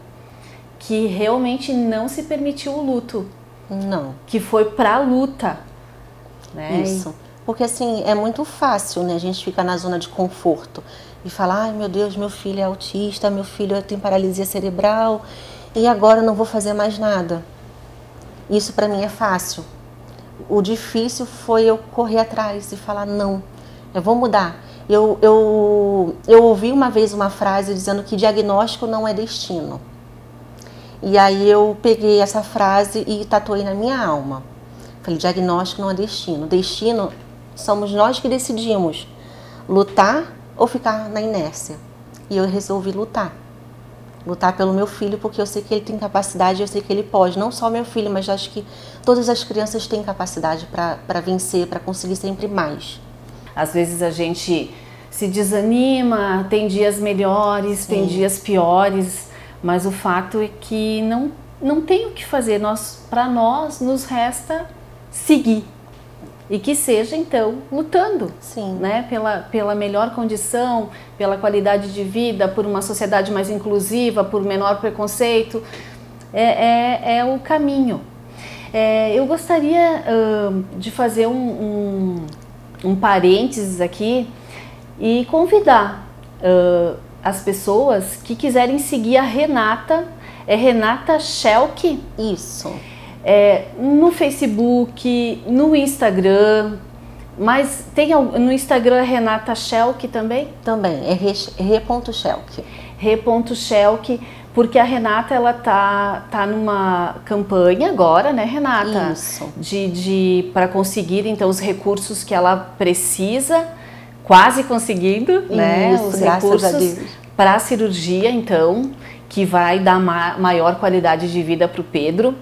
que 0.85 1.07
realmente 1.07 1.73
não 1.73 2.07
se 2.07 2.23
permitiu 2.23 2.73
o 2.73 2.85
luto. 2.85 3.25
Não. 3.69 4.13
Que 4.27 4.39
foi 4.39 4.65
pra 4.65 4.99
luta. 4.99 5.57
Né? 6.53 6.83
Isso. 6.83 7.13
Porque 7.43 7.63
assim, 7.63 8.03
é 8.05 8.13
muito 8.13 8.45
fácil, 8.45 9.03
né? 9.03 9.15
A 9.15 9.19
gente 9.19 9.43
fica 9.43 9.63
na 9.63 9.77
zona 9.77 9.97
de 9.97 10.07
conforto 10.07 10.83
e 11.23 11.29
falar, 11.29 11.63
ai 11.63 11.73
meu 11.73 11.89
Deus, 11.89 12.15
meu 12.15 12.29
filho 12.29 12.59
é 12.59 12.63
autista, 12.63 13.31
meu 13.31 13.43
filho 13.43 13.81
tem 13.81 13.97
paralisia 13.97 14.45
cerebral 14.45 15.23
e 15.75 15.87
agora 15.87 16.21
não 16.21 16.35
vou 16.35 16.45
fazer 16.45 16.73
mais 16.73 16.99
nada. 16.99 17.43
Isso 18.47 18.73
para 18.73 18.87
mim 18.87 19.01
é 19.01 19.09
fácil. 19.09 19.65
O 20.47 20.61
difícil 20.61 21.25
foi 21.25 21.63
eu 21.63 21.79
correr 21.91 22.19
atrás 22.19 22.71
e 22.71 22.77
falar, 22.77 23.07
não, 23.07 23.41
eu 23.91 24.03
vou 24.03 24.15
mudar. 24.15 24.63
Eu, 24.87 25.17
eu, 25.19 26.15
eu 26.27 26.43
ouvi 26.43 26.71
uma 26.71 26.91
vez 26.91 27.11
uma 27.11 27.31
frase 27.31 27.73
dizendo 27.73 28.03
que 28.03 28.15
diagnóstico 28.15 28.85
não 28.85 29.07
é 29.07 29.13
destino. 29.15 29.81
E 31.07 31.19
aí 31.19 31.47
eu 31.47 31.77
peguei 31.83 32.19
essa 32.19 32.41
frase 32.41 33.05
e 33.07 33.23
tatuei 33.25 33.63
na 33.63 33.75
minha 33.75 33.95
alma. 33.95 34.41
Falei, 35.03 35.19
diagnóstico 35.19 35.83
não 35.83 35.91
é 35.91 35.93
destino. 35.93 36.47
Destino 36.47 37.13
somos 37.55 37.91
nós 37.91 38.19
que 38.19 38.27
decidimos 38.27 39.07
lutar 39.69 40.33
ou 40.57 40.65
ficar 40.65 41.07
na 41.09 41.21
inércia. 41.21 41.75
E 42.27 42.35
eu 42.35 42.47
resolvi 42.47 42.91
lutar. 42.91 43.31
Lutar 44.25 44.57
pelo 44.57 44.73
meu 44.73 44.87
filho, 44.87 45.19
porque 45.19 45.39
eu 45.39 45.45
sei 45.45 45.61
que 45.61 45.75
ele 45.75 45.85
tem 45.85 45.95
capacidade, 45.95 46.61
eu 46.61 46.67
sei 46.67 46.81
que 46.81 46.91
ele 46.91 47.03
pode. 47.03 47.37
Não 47.37 47.51
só 47.51 47.69
meu 47.69 47.85
filho, 47.85 48.09
mas 48.09 48.27
acho 48.27 48.49
que 48.49 48.65
todas 49.05 49.29
as 49.29 49.43
crianças 49.43 49.85
têm 49.85 50.01
capacidade 50.01 50.65
para 50.65 51.21
vencer, 51.21 51.67
para 51.67 51.79
conseguir 51.79 52.15
sempre 52.15 52.47
mais. 52.47 52.99
Às 53.55 53.73
vezes 53.73 54.01
a 54.01 54.09
gente 54.09 54.73
se 55.11 55.27
desanima, 55.27 56.47
tem 56.49 56.67
dias 56.67 56.97
melhores, 56.97 57.81
Sim. 57.81 57.87
tem 57.89 58.07
dias 58.07 58.39
piores 58.39 59.24
mas 59.65 59.83
o 59.87 59.91
fato 59.91 60.39
é 60.39 60.47
que 60.61 61.01
não, 61.01 61.31
não 61.59 61.81
tem 61.81 62.05
o 62.05 62.11
que 62.11 62.23
fazer. 62.23 62.59
Nós, 62.59 63.03
para 63.09 63.27
nós, 63.27 63.81
nos 63.81 64.05
resta 64.05 64.67
seguir. 65.09 65.65
E 66.47 66.59
que 66.59 66.75
seja, 66.75 67.15
então, 67.15 67.55
lutando 67.71 68.31
Sim. 68.39 68.75
Né? 68.75 69.07
Pela, 69.09 69.39
pela 69.39 69.73
melhor 69.73 70.13
condição, 70.13 70.91
pela 71.17 71.35
qualidade 71.37 71.91
de 71.91 72.03
vida, 72.03 72.47
por 72.47 72.63
uma 72.63 72.83
sociedade 72.83 73.31
mais 73.31 73.49
inclusiva, 73.49 74.23
por 74.23 74.43
menor 74.43 74.79
preconceito. 74.79 75.63
É, 76.31 76.43
é, 76.43 77.17
é 77.17 77.25
o 77.25 77.39
caminho. 77.39 78.01
É, 78.71 79.15
eu 79.15 79.25
gostaria 79.25 80.03
uh, 80.05 80.63
de 80.77 80.91
fazer 80.91 81.25
um, 81.25 81.33
um, 81.33 82.25
um 82.83 82.95
parênteses 82.95 83.81
aqui 83.81 84.29
e 84.99 85.25
convidar 85.25 86.07
uh, 86.39 86.99
as 87.25 87.41
pessoas 87.41 88.19
que 88.23 88.35
quiserem 88.35 88.77
seguir 88.77 89.17
a 89.17 89.23
Renata, 89.23 90.07
é 90.45 90.55
Renata 90.55 91.19
Schelke. 91.19 91.99
Isso. 92.19 92.71
É, 93.23 93.69
no 93.79 94.11
Facebook, 94.11 95.43
no 95.47 95.75
Instagram, 95.75 96.77
mas 97.35 97.83
tem 97.95 98.13
no 98.13 98.51
Instagram 98.51 99.01
Renata 99.01 99.55
Schelke 99.55 100.07
também? 100.07 100.49
Também, 100.63 101.01
é 101.07 101.13
re.schelke. 101.13 102.63
Re.schelke, 102.99 104.21
porque 104.53 104.77
a 104.77 104.83
Renata 104.83 105.33
ela 105.33 105.51
tá, 105.51 106.27
tá 106.29 106.45
numa 106.45 107.15
campanha 107.25 107.89
agora, 107.89 108.31
né, 108.31 108.45
Renata? 108.45 109.13
Isso. 109.13 109.51
De, 109.57 109.87
de 109.87 110.51
para 110.53 110.67
conseguir 110.67 111.25
então 111.25 111.49
os 111.49 111.59
recursos 111.59 112.23
que 112.23 112.35
ela 112.35 112.55
precisa 112.77 113.67
quase 114.25 114.63
conseguindo, 114.63 115.41
né, 115.43 115.93
Isso, 115.93 116.07
os 116.07 116.19
recursos 116.19 116.97
para 117.37 117.55
a 117.55 117.59
cirurgia, 117.59 118.29
então, 118.29 118.91
que 119.29 119.45
vai 119.45 119.79
dar 119.79 119.99
ma 119.99 120.37
maior 120.37 120.75
qualidade 120.79 121.31
de 121.31 121.43
vida 121.43 121.67
para 121.67 121.81
o 121.81 121.83
Pedro. 121.83 122.35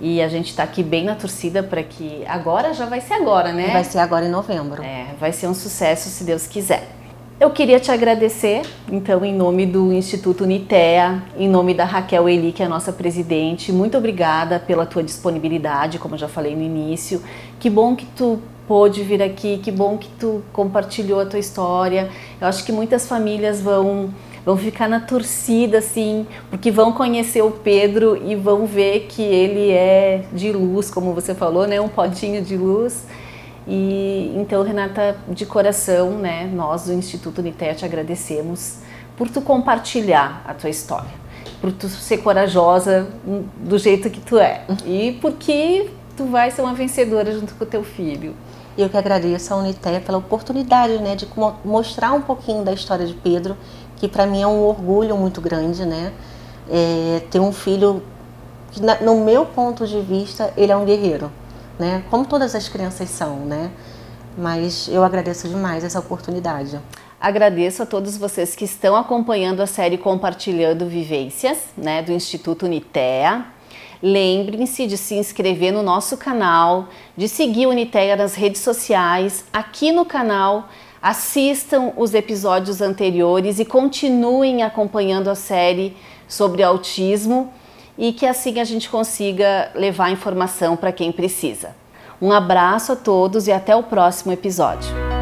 E 0.00 0.20
a 0.20 0.28
gente 0.28 0.50
está 0.50 0.62
aqui 0.62 0.82
bem 0.82 1.04
na 1.04 1.14
torcida 1.14 1.62
para 1.62 1.82
que 1.82 2.22
agora 2.26 2.74
já 2.74 2.84
vai 2.84 3.00
ser 3.00 3.14
agora, 3.14 3.52
né? 3.52 3.70
Vai 3.72 3.84
ser 3.84 3.98
agora 3.98 4.26
em 4.26 4.30
novembro. 4.30 4.82
É, 4.82 5.06
vai 5.18 5.32
ser 5.32 5.46
um 5.46 5.54
sucesso 5.54 6.10
se 6.10 6.22
Deus 6.22 6.46
quiser. 6.46 6.96
Eu 7.38 7.50
queria 7.50 7.78
te 7.78 7.90
agradecer, 7.90 8.62
então, 8.90 9.22
em 9.22 9.34
nome 9.34 9.66
do 9.66 9.92
Instituto 9.92 10.44
Unitea, 10.44 11.22
em 11.36 11.48
nome 11.48 11.74
da 11.74 11.84
Raquel 11.84 12.28
Eli, 12.28 12.50
que 12.50 12.62
é 12.62 12.66
a 12.66 12.68
nossa 12.68 12.92
presidente. 12.92 13.72
Muito 13.72 13.96
obrigada 13.96 14.58
pela 14.58 14.86
tua 14.86 15.02
disponibilidade, 15.02 15.98
como 15.98 16.14
eu 16.14 16.18
já 16.18 16.28
falei 16.28 16.54
no 16.56 16.62
início. 16.62 17.22
Que 17.58 17.68
bom 17.68 17.94
que 17.94 18.06
tu 18.06 18.40
pôde 18.66 19.02
vir 19.02 19.22
aqui, 19.22 19.58
que 19.58 19.70
bom 19.70 19.96
que 19.96 20.08
tu 20.18 20.42
compartilhou 20.52 21.20
a 21.20 21.26
tua 21.26 21.38
história. 21.38 22.08
Eu 22.40 22.46
acho 22.46 22.64
que 22.64 22.72
muitas 22.72 23.06
famílias 23.06 23.60
vão 23.60 24.10
vão 24.46 24.56
ficar 24.56 24.88
na 24.88 25.00
torcida 25.00 25.78
assim, 25.78 26.24
porque 26.48 26.70
vão 26.70 26.92
conhecer 26.92 27.42
o 27.42 27.50
Pedro 27.50 28.16
e 28.16 28.36
vão 28.36 28.64
ver 28.64 29.08
que 29.08 29.20
ele 29.20 29.72
é 29.72 30.24
de 30.32 30.52
luz, 30.52 30.88
como 30.88 31.12
você 31.12 31.34
falou, 31.34 31.66
né, 31.66 31.80
um 31.80 31.88
potinho 31.88 32.40
de 32.40 32.56
luz. 32.56 33.06
E 33.66 34.32
então, 34.36 34.62
Renata, 34.62 35.16
de 35.28 35.44
coração, 35.44 36.12
né, 36.12 36.48
nós 36.54 36.84
do 36.84 36.92
Instituto 36.92 37.40
Unitea 37.40 37.74
te 37.74 37.84
agradecemos 37.84 38.78
por 39.16 39.28
tu 39.28 39.40
compartilhar 39.40 40.44
a 40.46 40.54
tua 40.54 40.70
história, 40.70 41.10
por 41.60 41.72
tu 41.72 41.88
ser 41.88 42.18
corajosa 42.18 43.08
do 43.56 43.76
jeito 43.78 44.08
que 44.08 44.20
tu 44.20 44.38
é 44.38 44.62
e 44.86 45.18
porque 45.20 45.90
tu 46.16 46.24
vai 46.26 46.52
ser 46.52 46.62
uma 46.62 46.74
vencedora 46.74 47.32
junto 47.32 47.52
com 47.56 47.64
o 47.64 47.66
teu 47.66 47.82
filho. 47.82 48.34
E 48.76 48.82
eu 48.82 48.90
que 48.90 48.96
agradeço 48.96 49.54
a 49.54 49.56
Unitea 49.56 50.00
pela 50.00 50.18
oportunidade, 50.18 50.98
né, 50.98 51.16
de 51.16 51.26
mostrar 51.64 52.12
um 52.12 52.20
pouquinho 52.20 52.62
da 52.62 52.72
história 52.72 53.06
de 53.06 53.14
Pedro, 53.14 53.56
que 53.96 54.06
para 54.06 54.26
mim 54.26 54.42
é 54.42 54.46
um 54.46 54.62
orgulho 54.64 55.16
muito 55.16 55.40
grande, 55.40 55.86
né, 55.86 56.12
é, 56.70 57.22
ter 57.30 57.40
um 57.40 57.52
filho 57.52 58.02
que, 58.70 58.80
no 59.02 59.24
meu 59.24 59.46
ponto 59.46 59.86
de 59.86 60.00
vista, 60.00 60.52
ele 60.56 60.70
é 60.70 60.76
um 60.76 60.84
guerreiro, 60.84 61.32
né, 61.78 62.04
como 62.10 62.26
todas 62.26 62.54
as 62.54 62.68
crianças 62.68 63.08
são, 63.08 63.36
né, 63.36 63.70
mas 64.36 64.88
eu 64.88 65.02
agradeço 65.02 65.48
demais 65.48 65.82
essa 65.82 65.98
oportunidade. 65.98 66.78
Agradeço 67.18 67.82
a 67.82 67.86
todos 67.86 68.18
vocês 68.18 68.54
que 68.54 68.66
estão 68.66 68.94
acompanhando 68.94 69.62
a 69.62 69.66
série 69.66 69.96
Compartilhando 69.96 70.86
Vivências, 70.86 71.56
né, 71.74 72.02
do 72.02 72.12
Instituto 72.12 72.66
Unitea. 72.66 73.55
Lembrem-se 74.08 74.86
de 74.86 74.96
se 74.96 75.16
inscrever 75.16 75.72
no 75.72 75.82
nosso 75.82 76.16
canal, 76.16 76.86
de 77.16 77.28
seguir 77.28 77.66
o 77.66 77.70
Uniteia 77.70 78.14
nas 78.14 78.36
redes 78.36 78.60
sociais, 78.60 79.44
aqui 79.52 79.90
no 79.90 80.04
canal. 80.04 80.68
Assistam 81.02 81.92
os 81.96 82.14
episódios 82.14 82.80
anteriores 82.80 83.58
e 83.58 83.64
continuem 83.64 84.62
acompanhando 84.62 85.28
a 85.28 85.34
série 85.34 85.96
sobre 86.28 86.62
autismo 86.62 87.52
e 87.98 88.12
que 88.12 88.26
assim 88.26 88.60
a 88.60 88.64
gente 88.64 88.88
consiga 88.88 89.72
levar 89.74 90.12
informação 90.12 90.76
para 90.76 90.92
quem 90.92 91.10
precisa. 91.10 91.74
Um 92.22 92.30
abraço 92.30 92.92
a 92.92 92.96
todos 92.96 93.48
e 93.48 93.52
até 93.52 93.74
o 93.74 93.82
próximo 93.82 94.30
episódio. 94.30 95.15